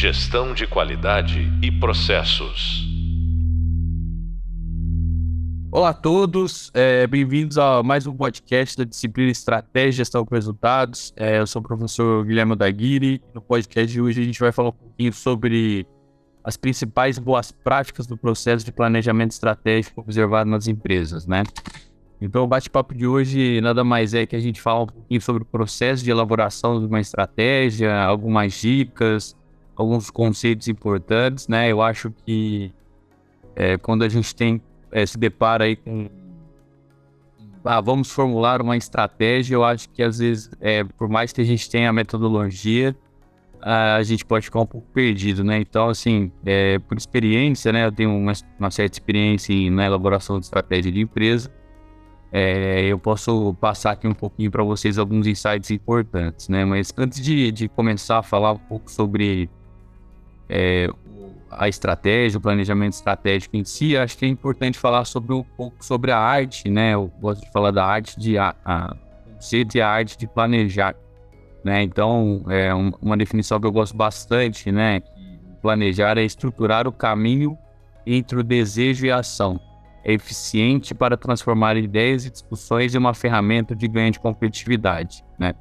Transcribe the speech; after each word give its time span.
Gestão 0.00 0.54
de 0.54 0.66
qualidade 0.66 1.52
e 1.62 1.70
processos. 1.70 2.88
Olá 5.70 5.90
a 5.90 5.92
todos, 5.92 6.70
é, 6.72 7.06
bem-vindos 7.06 7.58
a 7.58 7.82
mais 7.82 8.06
um 8.06 8.16
podcast 8.16 8.78
da 8.78 8.84
disciplina 8.84 9.30
Estratégia 9.30 9.88
e 9.88 9.92
Gestão 9.92 10.24
com 10.24 10.34
Resultados. 10.34 11.12
É, 11.14 11.38
eu 11.38 11.46
sou 11.46 11.60
o 11.60 11.62
professor 11.62 12.24
Guilherme 12.24 12.56
Daguiri. 12.56 13.20
No 13.34 13.42
podcast 13.42 13.92
de 13.92 14.00
hoje 14.00 14.22
a 14.22 14.24
gente 14.24 14.40
vai 14.40 14.50
falar 14.52 14.70
um 14.70 14.72
pouquinho 14.72 15.12
sobre 15.12 15.86
as 16.42 16.56
principais 16.56 17.18
boas 17.18 17.52
práticas 17.52 18.06
do 18.06 18.16
processo 18.16 18.64
de 18.64 18.72
planejamento 18.72 19.32
estratégico 19.32 20.00
observado 20.00 20.48
nas 20.48 20.66
empresas, 20.66 21.26
né? 21.26 21.42
Então, 22.22 22.44
o 22.44 22.46
bate-papo 22.46 22.94
de 22.94 23.06
hoje 23.06 23.60
nada 23.60 23.84
mais 23.84 24.14
é 24.14 24.24
que 24.24 24.34
a 24.34 24.40
gente 24.40 24.62
fala 24.62 24.84
um 24.84 24.86
pouquinho 24.86 25.20
sobre 25.20 25.42
o 25.42 25.46
processo 25.46 26.02
de 26.02 26.10
elaboração 26.10 26.80
de 26.80 26.86
uma 26.86 27.00
estratégia, 27.00 27.94
algumas 28.02 28.54
dicas, 28.54 29.36
alguns 29.80 30.10
conceitos 30.10 30.68
importantes, 30.68 31.48
né? 31.48 31.70
Eu 31.72 31.80
acho 31.80 32.10
que 32.10 32.72
é, 33.56 33.78
quando 33.78 34.02
a 34.04 34.08
gente 34.08 34.34
tem 34.34 34.60
é, 34.92 35.06
se 35.06 35.16
depara 35.16 35.64
aí 35.64 35.76
com 35.76 36.08
ah, 37.64 37.80
vamos 37.80 38.10
formular 38.10 38.62
uma 38.62 38.76
estratégia, 38.76 39.54
eu 39.54 39.64
acho 39.64 39.88
que 39.90 40.02
às 40.02 40.18
vezes, 40.18 40.50
é, 40.60 40.82
por 40.82 41.08
mais 41.08 41.30
que 41.32 41.42
a 41.42 41.44
gente 41.44 41.68
tenha 41.68 41.90
a 41.90 41.92
metodologia, 41.92 42.96
a 43.60 44.02
gente 44.02 44.24
pode 44.24 44.46
ficar 44.46 44.60
um 44.60 44.66
pouco 44.66 44.86
perdido, 44.92 45.44
né? 45.44 45.58
Então, 45.60 45.90
assim, 45.90 46.32
é, 46.46 46.78
por 46.78 46.96
experiência, 46.96 47.70
né? 47.70 47.84
Eu 47.84 47.92
tenho 47.92 48.16
uma, 48.16 48.32
uma 48.58 48.70
certa 48.70 48.94
experiência 48.94 49.70
na 49.70 49.84
elaboração 49.84 50.38
de 50.38 50.46
estratégia 50.46 50.90
de 50.90 51.00
empresa. 51.00 51.50
É, 52.32 52.84
eu 52.86 52.98
posso 52.98 53.54
passar 53.60 53.92
aqui 53.92 54.08
um 54.08 54.14
pouquinho 54.14 54.50
para 54.50 54.62
vocês 54.64 54.98
alguns 54.98 55.26
insights 55.26 55.70
importantes, 55.70 56.48
né? 56.48 56.64
Mas 56.64 56.92
antes 56.96 57.20
de, 57.20 57.52
de 57.52 57.68
começar 57.68 58.18
a 58.20 58.22
falar 58.22 58.52
um 58.52 58.58
pouco 58.58 58.90
sobre 58.90 59.50
é, 60.50 60.88
a 61.50 61.68
estratégia, 61.68 62.38
o 62.38 62.40
planejamento 62.40 62.94
estratégico 62.94 63.56
em 63.56 63.64
si, 63.64 63.96
acho 63.96 64.18
que 64.18 64.24
é 64.24 64.28
importante 64.28 64.78
falar 64.78 65.04
sobre 65.04 65.32
um 65.32 65.42
pouco 65.42 65.84
sobre 65.84 66.10
a 66.10 66.18
arte, 66.18 66.68
né? 66.68 66.94
Eu 66.94 67.10
gosto 67.20 67.42
de 67.42 67.50
falar 67.52 67.70
da 67.70 67.84
arte 67.84 68.18
de 68.18 68.36
a, 68.36 68.54
a 68.64 68.96
e 69.74 69.80
arte 69.80 70.18
de 70.18 70.26
planejar, 70.26 70.94
né? 71.64 71.82
Então, 71.82 72.44
é 72.48 72.74
um, 72.74 72.90
uma 73.00 73.16
definição 73.16 73.58
que 73.60 73.66
eu 73.66 73.72
gosto 73.72 73.96
bastante, 73.96 74.70
né? 74.70 75.00
Planejar 75.62 76.18
é 76.18 76.24
estruturar 76.24 76.86
o 76.86 76.92
caminho 76.92 77.56
entre 78.06 78.38
o 78.38 78.42
desejo 78.42 79.06
e 79.06 79.10
a 79.10 79.18
ação 79.18 79.60
é 80.04 80.12
eficiente 80.12 80.94
para 80.94 81.16
transformar 81.16 81.76
ideias 81.76 82.24
e 82.24 82.30
discussões 82.30 82.94
em 82.94 82.98
uma 82.98 83.14
ferramenta 83.14 83.74
de 83.74 83.86
ganho 83.86 84.10
de 84.10 84.18
competitividade, 84.18 85.24
né? 85.38 85.54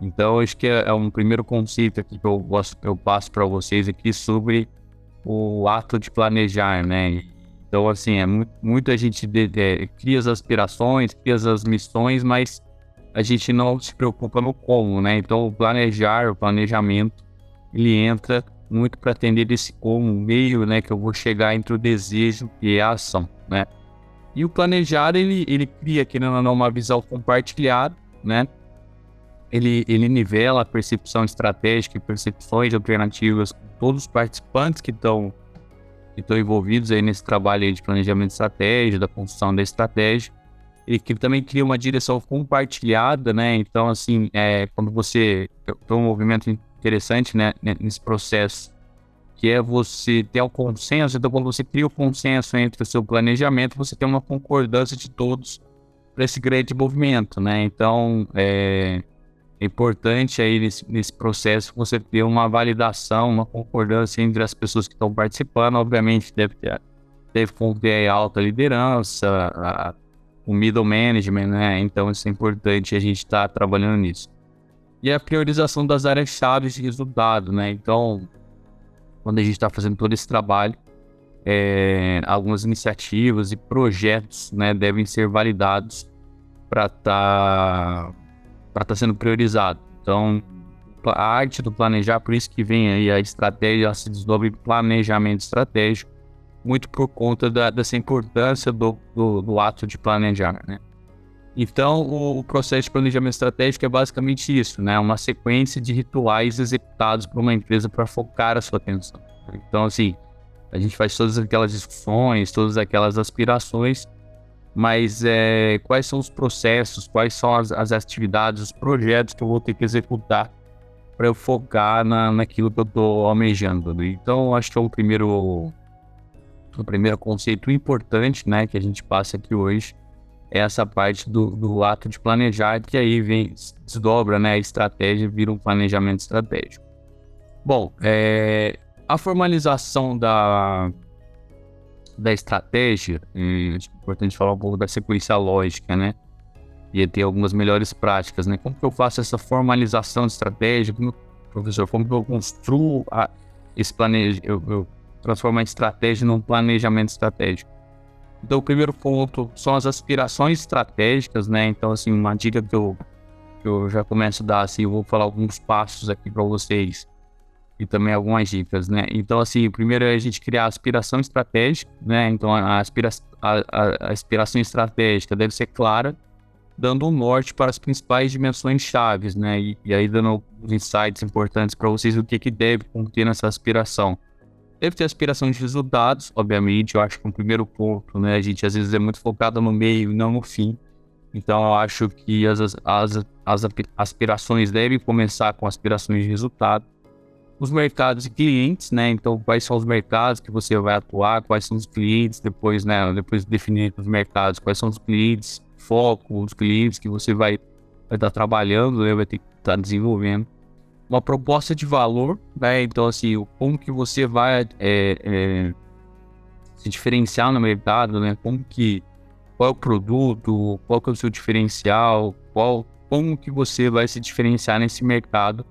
Então, 0.00 0.40
acho 0.40 0.56
que 0.56 0.66
é, 0.66 0.88
é 0.88 0.92
um 0.92 1.10
primeiro 1.10 1.42
conceito 1.42 2.00
aqui 2.00 2.18
que 2.18 2.26
eu 2.26 2.38
gosto, 2.38 2.76
eu 2.82 2.96
passo 2.96 3.30
para 3.30 3.44
vocês 3.44 3.88
aqui 3.88 4.12
sobre 4.12 4.68
o 5.24 5.68
ato 5.68 5.98
de 5.98 6.10
planejar, 6.10 6.86
né? 6.86 7.22
Então, 7.68 7.88
assim, 7.88 8.16
é 8.16 8.26
muito, 8.26 8.52
muita 8.62 8.96
gente 8.96 9.26
de, 9.26 9.48
cria 9.98 10.18
as 10.18 10.26
aspirações, 10.26 11.12
cria 11.14 11.34
as 11.34 11.64
missões, 11.64 12.22
mas 12.22 12.62
a 13.12 13.22
gente 13.22 13.52
não 13.52 13.78
se 13.80 13.94
preocupa 13.94 14.40
no 14.40 14.52
como, 14.52 15.00
né? 15.00 15.18
Então, 15.18 15.46
o 15.46 15.52
planejar, 15.52 16.30
o 16.30 16.36
planejamento, 16.36 17.24
ele 17.72 17.94
entra 17.96 18.44
muito 18.70 18.98
para 18.98 19.12
atender 19.12 19.50
esse 19.50 19.72
como 19.72 20.12
meio, 20.12 20.66
né? 20.66 20.80
Que 20.80 20.92
eu 20.92 20.98
vou 20.98 21.12
chegar 21.12 21.54
entre 21.54 21.74
o 21.74 21.78
desejo 21.78 22.50
e 22.60 22.80
a 22.80 22.90
ação, 22.90 23.28
né? 23.48 23.66
E 24.34 24.44
o 24.44 24.48
planejar, 24.48 25.16
ele, 25.16 25.44
ele 25.48 25.66
cria, 25.66 26.04
querendo 26.04 26.36
ou 26.36 26.42
não, 26.42 26.52
uma 26.52 26.70
visão 26.70 27.00
compartilhada, 27.00 27.96
né? 28.22 28.46
Ele, 29.56 29.84
ele 29.88 30.08
nivela 30.08 30.62
a 30.62 30.64
percepção 30.64 31.24
estratégica 31.24 31.96
e 31.96 32.00
percepções 32.00 32.74
alternativas 32.74 33.52
com 33.52 33.66
todos 33.78 34.02
os 34.02 34.06
participantes 34.06 34.80
que 34.80 34.90
estão 34.90 35.32
que 36.14 36.20
estão 36.22 36.38
envolvidos 36.38 36.90
aí 36.90 37.02
nesse 37.02 37.22
trabalho 37.22 37.64
aí 37.64 37.72
de 37.72 37.82
planejamento 37.82 38.28
de 38.28 38.32
estratégia, 38.32 38.98
da 38.98 39.06
construção 39.06 39.54
da 39.54 39.62
estratégia. 39.62 40.32
Ele 40.86 40.98
que 40.98 41.14
também 41.14 41.42
cria 41.42 41.62
uma 41.62 41.76
direção 41.76 42.18
compartilhada, 42.20 43.34
né? 43.34 43.54
Então, 43.56 43.88
assim, 43.88 44.30
é, 44.32 44.66
quando 44.74 44.90
você 44.90 45.46
tem 45.86 45.96
um 45.96 46.04
movimento 46.04 46.48
interessante 46.48 47.36
né, 47.36 47.52
nesse 47.62 48.00
processo 48.00 48.74
que 49.34 49.50
é 49.50 49.60
você 49.60 50.24
ter 50.24 50.40
o 50.40 50.48
consenso. 50.48 51.18
Então, 51.18 51.30
quando 51.30 51.44
você 51.44 51.62
cria 51.62 51.86
o 51.86 51.90
consenso 51.90 52.56
entre 52.56 52.82
o 52.82 52.86
seu 52.86 53.04
planejamento, 53.04 53.76
você 53.76 53.94
tem 53.94 54.08
uma 54.08 54.20
concordância 54.20 54.96
de 54.96 55.10
todos 55.10 55.60
para 56.14 56.24
esse 56.24 56.40
grande 56.40 56.72
movimento, 56.74 57.40
né? 57.40 57.62
Então, 57.62 58.26
é, 58.34 59.02
é 59.58 59.64
importante 59.64 60.42
aí 60.42 60.60
nesse, 60.60 60.84
nesse, 60.90 61.12
processo 61.12 61.72
você 61.74 61.98
ter 61.98 62.22
uma 62.22 62.48
validação, 62.48 63.30
uma 63.30 63.46
concordância 63.46 64.20
entre 64.20 64.42
as 64.42 64.52
pessoas 64.52 64.86
que 64.86 64.94
estão 64.94 65.12
participando. 65.12 65.76
Obviamente, 65.76 66.32
deve 66.34 66.54
ter, 66.56 66.80
deve 67.32 67.52
conter 67.52 68.08
alta 68.08 68.40
liderança, 68.40 69.28
a, 69.54 69.94
o 70.46 70.52
middle 70.52 70.84
management, 70.84 71.46
né? 71.46 71.78
Então, 71.80 72.10
isso 72.10 72.28
é 72.28 72.30
importante 72.30 72.94
a 72.94 73.00
gente 73.00 73.18
estar 73.18 73.48
tá 73.48 73.54
trabalhando 73.54 73.98
nisso. 74.00 74.28
E 75.02 75.10
a 75.10 75.18
priorização 75.18 75.86
das 75.86 76.04
áreas-chave 76.04 76.68
de 76.68 76.82
resultado, 76.82 77.50
né? 77.50 77.70
Então, 77.70 78.28
quando 79.22 79.38
a 79.38 79.42
gente 79.42 79.52
está 79.52 79.70
fazendo 79.70 79.96
todo 79.96 80.12
esse 80.12 80.28
trabalho, 80.28 80.74
é, 81.46 82.20
algumas 82.26 82.64
iniciativas 82.64 83.52
e 83.52 83.56
projetos 83.56 84.50
né, 84.52 84.74
devem 84.74 85.06
ser 85.06 85.28
validados 85.28 86.10
para 86.68 86.86
estar 86.86 87.02
tá, 87.04 88.12
tá 88.84 88.94
sendo 88.94 89.14
priorizado. 89.14 89.78
Então, 90.02 90.42
a 91.04 91.24
arte 91.24 91.62
do 91.62 91.70
planejar, 91.70 92.20
por 92.20 92.34
isso 92.34 92.50
que 92.50 92.64
vem 92.64 92.90
aí 92.90 93.10
a 93.10 93.18
estratégia, 93.18 93.92
se 93.94 94.10
desdobra 94.10 94.48
em 94.48 94.52
planejamento 94.52 95.40
estratégico, 95.40 96.10
muito 96.64 96.88
por 96.88 97.06
conta 97.08 97.48
da, 97.48 97.70
dessa 97.70 97.96
importância 97.96 98.72
do, 98.72 98.98
do, 99.14 99.40
do, 99.40 99.60
ato 99.60 99.86
de 99.86 99.96
planejar, 99.96 100.60
né? 100.66 100.78
Então, 101.56 102.02
o, 102.02 102.38
o, 102.40 102.44
processo 102.44 102.82
de 102.82 102.90
planejamento 102.90 103.32
estratégico 103.32 103.84
é 103.86 103.88
basicamente 103.88 104.56
isso, 104.56 104.82
né? 104.82 104.98
Uma 104.98 105.16
sequência 105.16 105.80
de 105.80 105.92
rituais 105.92 106.58
executados 106.58 107.24
por 107.24 107.40
uma 107.40 107.54
empresa 107.54 107.88
para 107.88 108.04
focar 108.06 108.58
a 108.58 108.60
sua 108.60 108.78
atenção. 108.78 109.20
Então, 109.68 109.84
assim, 109.84 110.14
a 110.72 110.78
gente 110.78 110.96
faz 110.96 111.16
todas 111.16 111.38
aquelas 111.38 111.72
discussões, 111.72 112.52
todas 112.52 112.76
aquelas 112.76 113.16
aspirações, 113.16 114.06
mas 114.76 115.24
é, 115.24 115.80
quais 115.84 116.04
são 116.04 116.18
os 116.18 116.28
processos, 116.28 117.08
quais 117.08 117.32
são 117.32 117.54
as, 117.54 117.72
as, 117.72 117.92
atividades, 117.92 118.62
os 118.62 118.72
projetos 118.72 119.32
que 119.32 119.42
eu 119.42 119.48
vou 119.48 119.58
ter 119.58 119.72
que 119.72 119.82
executar 119.82 120.52
para 121.16 121.26
eu 121.26 121.32
focar 121.32 122.04
na, 122.04 122.30
naquilo 122.30 122.70
que 122.70 122.78
eu 122.78 122.84
estou 122.84 123.26
almejando. 123.26 124.04
Então, 124.04 124.54
acho 124.54 124.70
que 124.70 124.76
é 124.76 124.80
o 124.80 124.90
primeiro, 124.90 125.72
o 126.76 126.84
primeiro 126.84 127.16
conceito 127.16 127.70
importante, 127.70 128.46
né, 128.46 128.66
que 128.66 128.76
a 128.76 128.82
gente 128.82 129.02
passa 129.02 129.38
aqui 129.38 129.54
hoje 129.54 129.94
essa 130.50 130.84
parte 130.84 131.28
do, 131.28 131.50
do, 131.56 131.82
ato 131.82 132.06
de 132.06 132.20
planejar, 132.20 132.78
que 132.80 132.98
aí 132.98 133.22
vem, 133.22 133.54
desdobra 133.86 134.38
né, 134.38 134.52
a 134.52 134.58
estratégia, 134.58 135.26
vira 135.26 135.50
um 135.50 135.56
planejamento 135.56 136.20
estratégico. 136.20 136.84
Bom, 137.64 137.92
é, 138.02 138.78
a 139.08 139.16
formalização 139.16 140.16
da, 140.16 140.92
da 142.18 142.32
estratégia, 142.32 143.20
é 143.34 143.76
importante 144.02 144.36
falar 144.36 144.52
um 144.52 144.58
pouco 144.58 144.76
da 144.76 144.88
sequência 144.88 145.36
lógica, 145.36 145.96
né? 145.96 146.14
E 146.92 147.06
ter 147.06 147.22
algumas 147.22 147.52
melhores 147.52 147.92
práticas, 147.92 148.46
né? 148.46 148.56
Como 148.56 148.74
que 148.74 148.84
eu 148.84 148.90
faço 148.90 149.20
essa 149.20 149.36
formalização 149.36 150.26
de 150.26 150.32
estratégia? 150.32 150.94
Como, 150.94 151.12
professor, 151.50 151.86
como 151.88 152.06
que 152.06 152.12
eu 152.12 152.24
construo 152.24 153.04
a, 153.10 153.28
esse 153.76 153.92
planejamento? 153.92 154.44
Eu, 154.46 154.62
eu 154.66 154.86
transformo 155.20 155.58
a 155.58 155.62
estratégia 155.62 156.26
num 156.26 156.40
planejamento 156.40 157.10
estratégico. 157.10 157.70
Então, 158.42 158.58
o 158.58 158.62
primeiro 158.62 158.92
ponto 158.92 159.50
são 159.54 159.74
as 159.74 159.86
aspirações 159.86 160.60
estratégicas, 160.60 161.48
né? 161.48 161.66
Então, 161.66 161.90
assim, 161.90 162.12
uma 162.12 162.34
dica 162.34 162.62
que 162.62 162.74
eu, 162.74 162.96
que 163.60 163.68
eu 163.68 163.90
já 163.90 164.04
começo 164.04 164.42
a 164.42 164.46
dar, 164.46 164.60
assim, 164.60 164.82
eu 164.82 164.90
vou 164.90 165.02
falar 165.02 165.24
alguns 165.24 165.58
passos 165.58 166.08
aqui 166.08 166.30
para 166.30 166.42
vocês 166.44 167.06
e 167.78 167.86
também 167.86 168.14
algumas 168.14 168.48
dicas, 168.48 168.88
né? 168.88 169.06
Então, 169.10 169.38
assim, 169.38 169.70
primeiro 169.70 170.04
é 170.04 170.14
a 170.14 170.18
gente 170.18 170.40
criar 170.40 170.64
a 170.64 170.66
aspiração 170.66 171.20
estratégica, 171.20 171.90
né? 172.00 172.28
Então, 172.30 172.54
a, 172.54 172.78
aspira 172.78 173.10
a, 173.40 173.62
a, 173.70 174.12
aspiração 174.12 174.60
estratégica 174.60 175.36
deve 175.36 175.54
ser 175.54 175.66
clara, 175.66 176.16
dando 176.76 177.06
um 177.06 177.10
norte 177.10 177.52
para 177.52 177.70
as 177.70 177.78
principais 177.78 178.32
dimensões 178.32 178.82
chaves, 178.82 179.34
né? 179.34 179.60
E, 179.60 179.78
e 179.84 179.94
aí 179.94 180.08
dando 180.08 180.28
alguns 180.28 180.72
insights 180.72 181.22
importantes 181.22 181.74
para 181.74 181.88
vocês 181.88 182.16
o 182.16 182.24
que, 182.24 182.38
que 182.38 182.50
deve 182.50 182.84
conter 182.84 183.26
nessa 183.26 183.46
aspiração. 183.46 184.18
Deve 184.80 184.96
ter 184.96 185.04
aspiração 185.04 185.50
de 185.50 185.58
resultados, 185.58 186.32
obviamente. 186.34 186.94
Eu 186.94 187.00
acho 187.00 187.18
que 187.18 187.26
é 187.26 187.28
um 187.28 187.32
primeiro 187.32 187.66
ponto, 187.66 188.18
né? 188.18 188.36
A 188.36 188.40
gente 188.40 188.64
às 188.64 188.74
vezes 188.74 188.92
é 188.92 188.98
muito 188.98 189.20
focado 189.20 189.60
no 189.60 189.72
meio 189.72 190.12
e 190.12 190.14
não 190.14 190.32
no 190.32 190.42
fim. 190.42 190.78
Então, 191.32 191.62
eu 191.62 191.74
acho 191.74 192.08
que 192.08 192.46
as, 192.46 192.60
as, 192.82 193.26
as 193.44 193.62
aspirações 193.96 194.70
devem 194.70 194.98
começar 194.98 195.52
com 195.52 195.66
aspirações 195.66 196.24
de 196.24 196.30
resultado. 196.30 196.86
Os 197.58 197.70
mercados 197.70 198.26
e 198.26 198.30
clientes, 198.30 198.90
né? 198.90 199.10
Então, 199.10 199.38
quais 199.38 199.64
são 199.64 199.76
os 199.76 199.84
mercados 199.84 200.40
que 200.40 200.50
você 200.50 200.78
vai 200.78 200.96
atuar, 200.96 201.42
quais 201.42 201.64
são 201.64 201.76
os 201.76 201.86
clientes, 201.86 202.38
depois, 202.38 202.84
né? 202.84 203.12
Depois 203.14 203.44
de 203.44 203.50
definir 203.50 203.94
os 203.96 204.06
mercados, 204.06 204.58
quais 204.58 204.76
são 204.76 204.88
os 204.88 204.98
clientes, 204.98 205.62
foco, 205.76 206.42
os 206.42 206.52
clientes 206.52 206.98
que 206.98 207.08
você 207.08 207.32
vai, 207.32 207.58
estar 208.10 208.30
trabalhando, 208.30 209.02
né? 209.02 209.14
vai 209.14 209.26
ter 209.26 209.38
que 209.38 209.44
estar 209.58 209.76
desenvolvendo 209.76 210.46
uma 211.08 211.22
proposta 211.22 211.74
de 211.74 211.86
valor, 211.86 212.38
né? 212.58 212.82
Então, 212.82 213.06
assim, 213.06 213.46
como 213.58 213.78
que 213.78 213.90
você 213.90 214.26
vai 214.26 214.62
é, 214.78 215.18
é, 215.22 215.74
se 216.76 216.88
diferenciar 216.88 217.52
no 217.52 217.60
mercado, 217.60 218.20
né? 218.20 218.36
Como 218.42 218.64
que 218.68 219.02
qual 219.56 219.68
é 219.68 219.72
o 219.72 219.74
produto, 219.74 220.78
qual 220.86 221.00
que 221.00 221.08
é 221.08 221.12
o 221.12 221.16
seu 221.16 221.30
diferencial, 221.30 222.34
qual, 222.52 222.84
como 223.08 223.36
que 223.36 223.50
você 223.50 223.88
vai 223.88 224.06
se 224.06 224.20
diferenciar 224.20 224.78
nesse 224.78 225.04
mercado 225.04 225.64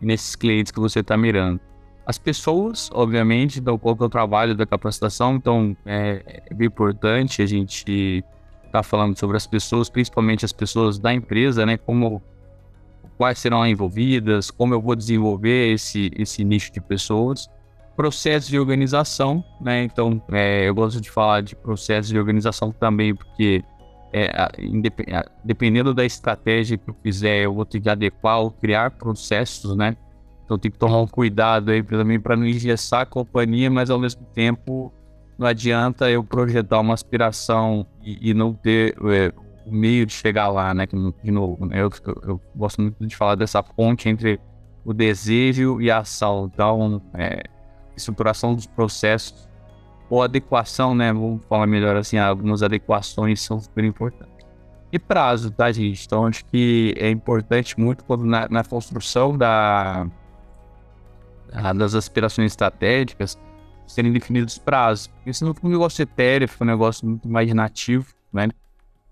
nesses 0.00 0.36
clientes 0.36 0.72
que 0.72 0.80
você 0.80 1.00
está 1.00 1.16
mirando. 1.16 1.60
As 2.04 2.18
pessoas, 2.18 2.88
obviamente, 2.92 3.58
então 3.58 3.76
qual 3.78 3.96
que 3.96 4.02
é 4.02 4.06
o 4.06 4.08
trabalho 4.08 4.54
da 4.54 4.64
capacitação, 4.64 5.36
então 5.36 5.76
é, 5.84 6.42
é 6.48 6.54
bem 6.54 6.68
importante 6.68 7.42
a 7.42 7.46
gente 7.46 8.24
estar 8.64 8.70
tá 8.70 8.82
falando 8.82 9.18
sobre 9.18 9.36
as 9.36 9.46
pessoas, 9.46 9.90
principalmente 9.90 10.44
as 10.44 10.52
pessoas 10.52 10.98
da 10.98 11.12
empresa, 11.12 11.66
né? 11.66 11.76
Como 11.76 12.22
quais 13.16 13.38
serão 13.38 13.66
envolvidas, 13.66 14.50
como 14.50 14.74
eu 14.74 14.80
vou 14.80 14.94
desenvolver 14.94 15.72
esse, 15.72 16.12
esse 16.16 16.44
nicho 16.44 16.72
de 16.72 16.80
pessoas 16.80 17.48
processos 17.96 18.50
de 18.50 18.58
organização, 18.58 19.42
né? 19.60 19.82
Então, 19.84 20.22
é, 20.30 20.68
eu 20.68 20.74
gosto 20.74 21.00
de 21.00 21.10
falar 21.10 21.40
de 21.40 21.56
processos 21.56 22.08
de 22.08 22.18
organização 22.18 22.70
também, 22.70 23.14
porque 23.14 23.64
é, 24.16 25.24
dependendo 25.44 25.92
da 25.92 26.02
estratégia 26.02 26.78
que 26.78 26.88
eu 26.88 26.96
fizer, 27.02 27.44
eu 27.44 27.52
vou 27.52 27.66
ter 27.66 27.80
que 27.80 27.88
adequar 27.88 28.40
ou 28.40 28.50
criar 28.50 28.92
processos, 28.92 29.76
né? 29.76 29.94
Então, 30.42 30.58
tem 30.58 30.70
que 30.70 30.78
tomar 30.78 31.00
um 31.00 31.06
cuidado 31.06 31.70
aí 31.70 31.82
também 31.82 32.18
para 32.18 32.34
não 32.34 32.46
engessar 32.46 33.00
a 33.02 33.06
companhia, 33.06 33.70
mas 33.70 33.90
ao 33.90 33.98
mesmo 33.98 34.24
tempo 34.32 34.90
não 35.36 35.46
adianta 35.46 36.10
eu 36.10 36.24
projetar 36.24 36.80
uma 36.80 36.94
aspiração 36.94 37.86
e, 38.02 38.30
e 38.30 38.32
não 38.32 38.54
ter 38.54 38.96
é, 39.04 39.32
o 39.66 39.72
meio 39.72 40.06
de 40.06 40.14
chegar 40.14 40.48
lá, 40.48 40.72
né? 40.72 40.86
De 41.22 41.30
novo, 41.30 41.66
né? 41.66 41.82
eu, 41.82 41.90
eu, 42.06 42.22
eu, 42.26 42.40
gosto 42.54 42.80
muito 42.80 43.06
de 43.06 43.14
falar 43.14 43.34
dessa 43.34 43.62
ponte 43.62 44.08
entre 44.08 44.40
o 44.82 44.94
desejo 44.94 45.78
e 45.78 45.90
a 45.90 45.98
ação. 45.98 46.50
Então, 46.54 47.02
é, 47.12 47.42
estruturação 47.94 48.54
dos 48.54 48.66
processos 48.66 49.46
ou 50.08 50.22
adequação, 50.22 50.94
né? 50.94 51.12
Vamos 51.12 51.44
falar 51.48 51.66
melhor 51.66 51.96
assim, 51.96 52.18
algumas 52.18 52.62
adequações 52.62 53.40
são 53.40 53.60
super 53.60 53.84
importantes. 53.84 54.46
E 54.92 54.98
prazo, 54.98 55.50
tá, 55.50 55.70
gente? 55.72 56.04
Então, 56.06 56.26
acho 56.26 56.44
que 56.46 56.94
é 56.96 57.10
importante 57.10 57.78
muito 57.78 58.04
quando 58.04 58.24
na, 58.24 58.48
na 58.48 58.64
construção 58.64 59.36
da, 59.36 60.06
das 61.74 61.94
aspirações 61.94 62.52
estratégicas 62.52 63.36
serem 63.86 64.12
definidos 64.12 64.58
prazos. 64.58 65.08
Porque 65.08 65.32
senão 65.32 65.52
fica 65.52 65.66
um 65.66 65.70
negócio 65.70 66.02
etéreo, 66.02 66.48
fica 66.48 66.64
um 66.64 66.68
negócio 66.68 67.06
muito 67.06 67.28
mais 67.28 67.52
nativo, 67.52 68.06
né? 68.32 68.48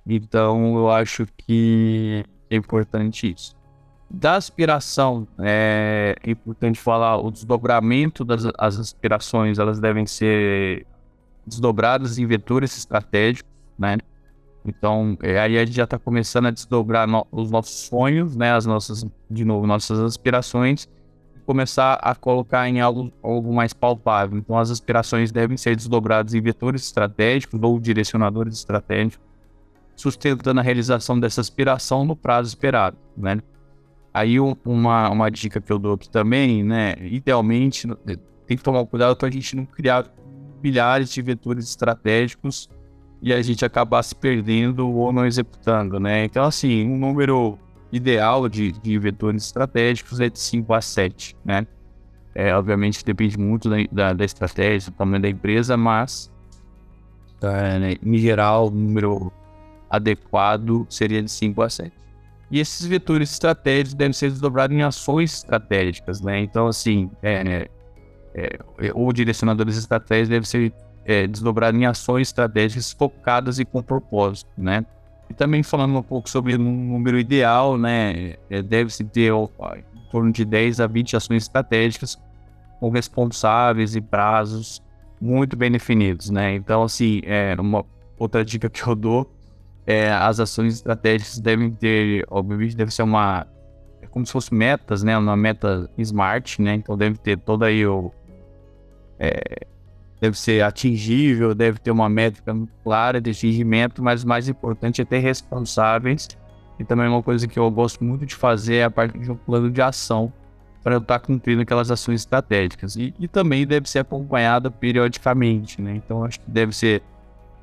Então, 0.06 0.76
eu 0.76 0.90
acho 0.90 1.26
que 1.36 2.24
é 2.50 2.56
importante 2.56 3.32
isso 3.32 3.63
da 4.10 4.36
aspiração, 4.36 5.26
é 5.38 6.14
importante 6.24 6.78
falar 6.78 7.16
o 7.16 7.30
desdobramento 7.30 8.24
das 8.24 8.44
as 8.58 8.78
aspirações, 8.78 9.58
elas 9.58 9.80
devem 9.80 10.06
ser 10.06 10.86
desdobradas 11.46 12.18
em 12.18 12.26
vetores 12.26 12.76
estratégicos, 12.76 13.50
né? 13.78 13.98
Então, 14.64 15.16
é, 15.22 15.38
aí 15.38 15.58
a 15.58 15.64
gente 15.64 15.76
já 15.76 15.84
está 15.84 15.98
começando 15.98 16.46
a 16.46 16.50
desdobrar 16.50 17.06
no, 17.06 17.26
os 17.30 17.50
nossos 17.50 17.86
sonhos, 17.86 18.34
né? 18.34 18.52
As 18.52 18.64
nossas, 18.64 19.04
de 19.30 19.44
novo, 19.44 19.66
nossas 19.66 19.98
aspirações, 20.00 20.88
e 21.36 21.40
começar 21.40 21.94
a 21.94 22.14
colocar 22.14 22.66
em 22.68 22.80
algo, 22.80 23.12
algo 23.22 23.52
mais 23.52 23.74
palpável. 23.74 24.38
Então, 24.38 24.56
as 24.56 24.70
aspirações 24.70 25.30
devem 25.30 25.56
ser 25.56 25.76
desdobradas 25.76 26.32
em 26.32 26.40
vetores 26.40 26.82
estratégicos 26.86 27.60
ou 27.62 27.78
direcionadores 27.78 28.54
estratégicos, 28.54 29.26
sustentando 29.94 30.60
a 30.60 30.62
realização 30.62 31.20
dessa 31.20 31.42
aspiração 31.42 32.04
no 32.04 32.16
prazo 32.16 32.48
esperado, 32.48 32.96
né? 33.16 33.42
Aí 34.14 34.38
uma, 34.38 35.10
uma 35.10 35.28
dica 35.28 35.60
que 35.60 35.72
eu 35.72 35.78
dou 35.78 35.94
aqui 35.94 36.08
também, 36.08 36.62
né? 36.62 36.94
Idealmente, 37.00 37.88
tem 38.46 38.56
que 38.56 38.62
tomar 38.62 38.86
cuidado 38.86 39.16
para 39.16 39.26
a 39.26 39.30
gente 39.30 39.56
não 39.56 39.66
criar 39.66 40.06
milhares 40.62 41.10
de 41.10 41.20
vetores 41.20 41.68
estratégicos 41.68 42.70
e 43.20 43.32
a 43.32 43.42
gente 43.42 43.64
acabar 43.64 44.04
se 44.04 44.14
perdendo 44.14 44.88
ou 44.88 45.12
não 45.12 45.26
executando, 45.26 45.98
né? 45.98 46.24
Então, 46.24 46.44
assim, 46.44 46.86
um 46.88 46.96
número 46.96 47.58
ideal 47.90 48.48
de, 48.48 48.70
de 48.70 48.96
vetores 49.00 49.46
estratégicos 49.46 50.20
é 50.20 50.28
de 50.28 50.38
5 50.38 50.72
a 50.72 50.80
7, 50.80 51.36
né? 51.44 51.66
É, 52.36 52.54
obviamente 52.54 53.04
depende 53.04 53.36
muito 53.36 53.68
da, 53.68 53.76
da, 53.90 54.12
da 54.12 54.24
estratégia, 54.24 54.92
do 54.92 54.96
tamanho 54.96 55.22
da 55.22 55.28
empresa, 55.28 55.76
mas 55.76 56.30
é, 57.42 57.78
né, 57.78 57.94
em 58.00 58.18
geral 58.18 58.68
o 58.68 58.70
número 58.70 59.32
adequado 59.90 60.86
seria 60.88 61.22
de 61.22 61.30
5 61.30 61.62
a 61.62 61.68
7. 61.68 62.03
E 62.50 62.60
esses 62.60 62.86
vetores 62.86 63.32
estratégicos 63.32 63.94
devem 63.94 64.12
ser 64.12 64.30
desdobrados 64.30 64.76
em 64.76 64.82
ações 64.82 65.34
estratégicas, 65.34 66.20
né? 66.20 66.40
Então, 66.40 66.66
assim, 66.66 67.10
é, 67.22 67.44
né, 67.44 67.66
é, 68.34 68.58
o 68.94 69.12
direcionadores 69.12 69.76
estratégicos 69.76 70.28
deve 70.28 70.48
ser 70.48 70.72
é, 71.04 71.26
desdobrado 71.26 71.76
em 71.76 71.86
ações 71.86 72.28
estratégicas 72.28 72.92
focadas 72.92 73.58
e 73.58 73.64
com 73.64 73.82
propósito, 73.82 74.50
né? 74.56 74.84
E 75.28 75.34
também 75.34 75.62
falando 75.62 75.96
um 75.96 76.02
pouco 76.02 76.28
sobre 76.28 76.54
o 76.54 76.58
número 76.58 77.18
ideal, 77.18 77.78
né? 77.78 78.34
É, 78.50 78.62
Deve-se 78.62 79.04
ter 79.04 79.32
ó, 79.32 79.48
em 79.74 80.10
torno 80.10 80.32
de 80.32 80.44
10 80.44 80.80
a 80.80 80.86
20 80.86 81.16
ações 81.16 81.44
estratégicas 81.44 82.18
com 82.80 82.90
responsáveis 82.90 83.96
e 83.96 84.00
prazos 84.00 84.82
muito 85.20 85.56
bem 85.56 85.70
definidos, 85.70 86.28
né? 86.28 86.54
Então, 86.54 86.82
assim, 86.82 87.22
é 87.24 87.56
uma 87.58 87.84
outra 88.18 88.44
dica 88.44 88.68
que 88.68 88.86
eu 88.86 88.94
dou 88.94 89.33
é, 89.86 90.10
as 90.10 90.40
ações 90.40 90.74
estratégicas 90.74 91.38
devem 91.38 91.70
ter, 91.70 92.24
obviamente, 92.30 92.76
deve 92.76 92.92
ser 92.92 93.02
uma. 93.02 93.46
É 94.00 94.06
como 94.06 94.24
se 94.24 94.32
fossem 94.32 94.56
metas, 94.56 95.02
né? 95.02 95.16
Uma 95.16 95.36
meta 95.36 95.90
smart, 95.98 96.60
né? 96.62 96.74
Então 96.74 96.96
deve 96.96 97.18
ter 97.18 97.38
toda 97.38 97.66
aí 97.66 97.86
o. 97.86 98.10
É, 99.18 99.66
deve 100.20 100.38
ser 100.38 100.62
atingível, 100.62 101.54
deve 101.54 101.78
ter 101.78 101.90
uma 101.90 102.08
métrica 102.08 102.54
clara 102.82 103.20
de 103.20 103.30
atingimento, 103.30 104.02
mas 104.02 104.24
mais 104.24 104.48
importante 104.48 105.02
é 105.02 105.04
ter 105.04 105.18
responsáveis. 105.18 106.28
E 106.78 106.84
também 106.84 107.06
uma 107.06 107.22
coisa 107.22 107.46
que 107.46 107.58
eu 107.58 107.70
gosto 107.70 108.02
muito 108.02 108.24
de 108.26 108.34
fazer 108.34 108.76
é 108.76 108.84
a 108.84 108.90
parte 108.90 109.18
de 109.18 109.30
um 109.30 109.36
plano 109.36 109.70
de 109.70 109.82
ação 109.82 110.32
para 110.82 110.96
estar 110.96 111.18
cumprindo 111.20 111.62
aquelas 111.62 111.90
ações 111.90 112.22
estratégicas. 112.22 112.96
E, 112.96 113.14
e 113.18 113.28
também 113.28 113.66
deve 113.66 113.88
ser 113.88 114.00
acompanhada 114.00 114.70
periodicamente, 114.70 115.80
né? 115.80 115.94
Então 115.96 116.24
acho 116.24 116.40
que 116.40 116.50
deve 116.50 116.74
ser 116.74 117.02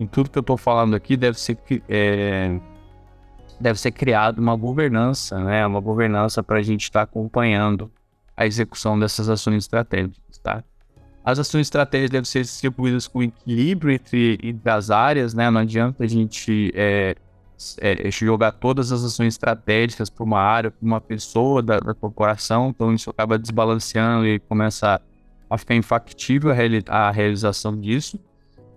em 0.01 0.07
tudo 0.07 0.31
que 0.31 0.37
eu 0.37 0.41
estou 0.41 0.57
falando 0.57 0.95
aqui 0.95 1.15
deve 1.15 1.39
ser 1.39 1.55
é, 1.87 2.59
deve 3.59 3.79
ser 3.79 3.91
criada 3.91 4.41
uma 4.41 4.55
governança, 4.55 5.39
né? 5.39 5.65
Uma 5.65 5.79
governança 5.79 6.41
para 6.41 6.57
a 6.57 6.61
gente 6.63 6.85
estar 6.85 7.01
tá 7.01 7.03
acompanhando 7.03 7.91
a 8.35 8.47
execução 8.47 8.97
dessas 8.99 9.29
ações 9.29 9.65
estratégicas, 9.65 10.39
tá? 10.41 10.63
As 11.23 11.37
ações 11.37 11.67
estratégicas 11.67 12.09
devem 12.09 12.25
ser 12.25 12.41
distribuídas 12.41 13.07
com 13.07 13.21
equilíbrio 13.21 13.93
entre, 13.93 14.39
entre 14.41 14.71
as 14.71 14.89
áreas, 14.89 15.35
né? 15.35 15.51
Não 15.51 15.61
adianta 15.61 16.03
a 16.03 16.07
gente 16.07 16.71
é, 16.73 17.15
é, 17.77 18.09
jogar 18.09 18.53
todas 18.53 18.91
as 18.91 19.03
ações 19.03 19.35
estratégicas 19.35 20.09
para 20.09 20.23
uma 20.23 20.39
área, 20.39 20.71
para 20.71 20.83
uma 20.83 20.99
pessoa 20.99 21.61
da, 21.61 21.79
da, 21.79 21.93
corporação, 21.93 22.69
então 22.69 22.91
isso 22.91 23.11
acaba 23.11 23.37
desbalanceando 23.37 24.25
e 24.25 24.39
começa 24.39 24.99
a 25.47 25.57
ficar 25.59 25.75
infactível 25.75 26.49
a, 26.49 26.55
reali 26.55 26.83
a 26.87 27.11
realização 27.11 27.79
disso. 27.79 28.19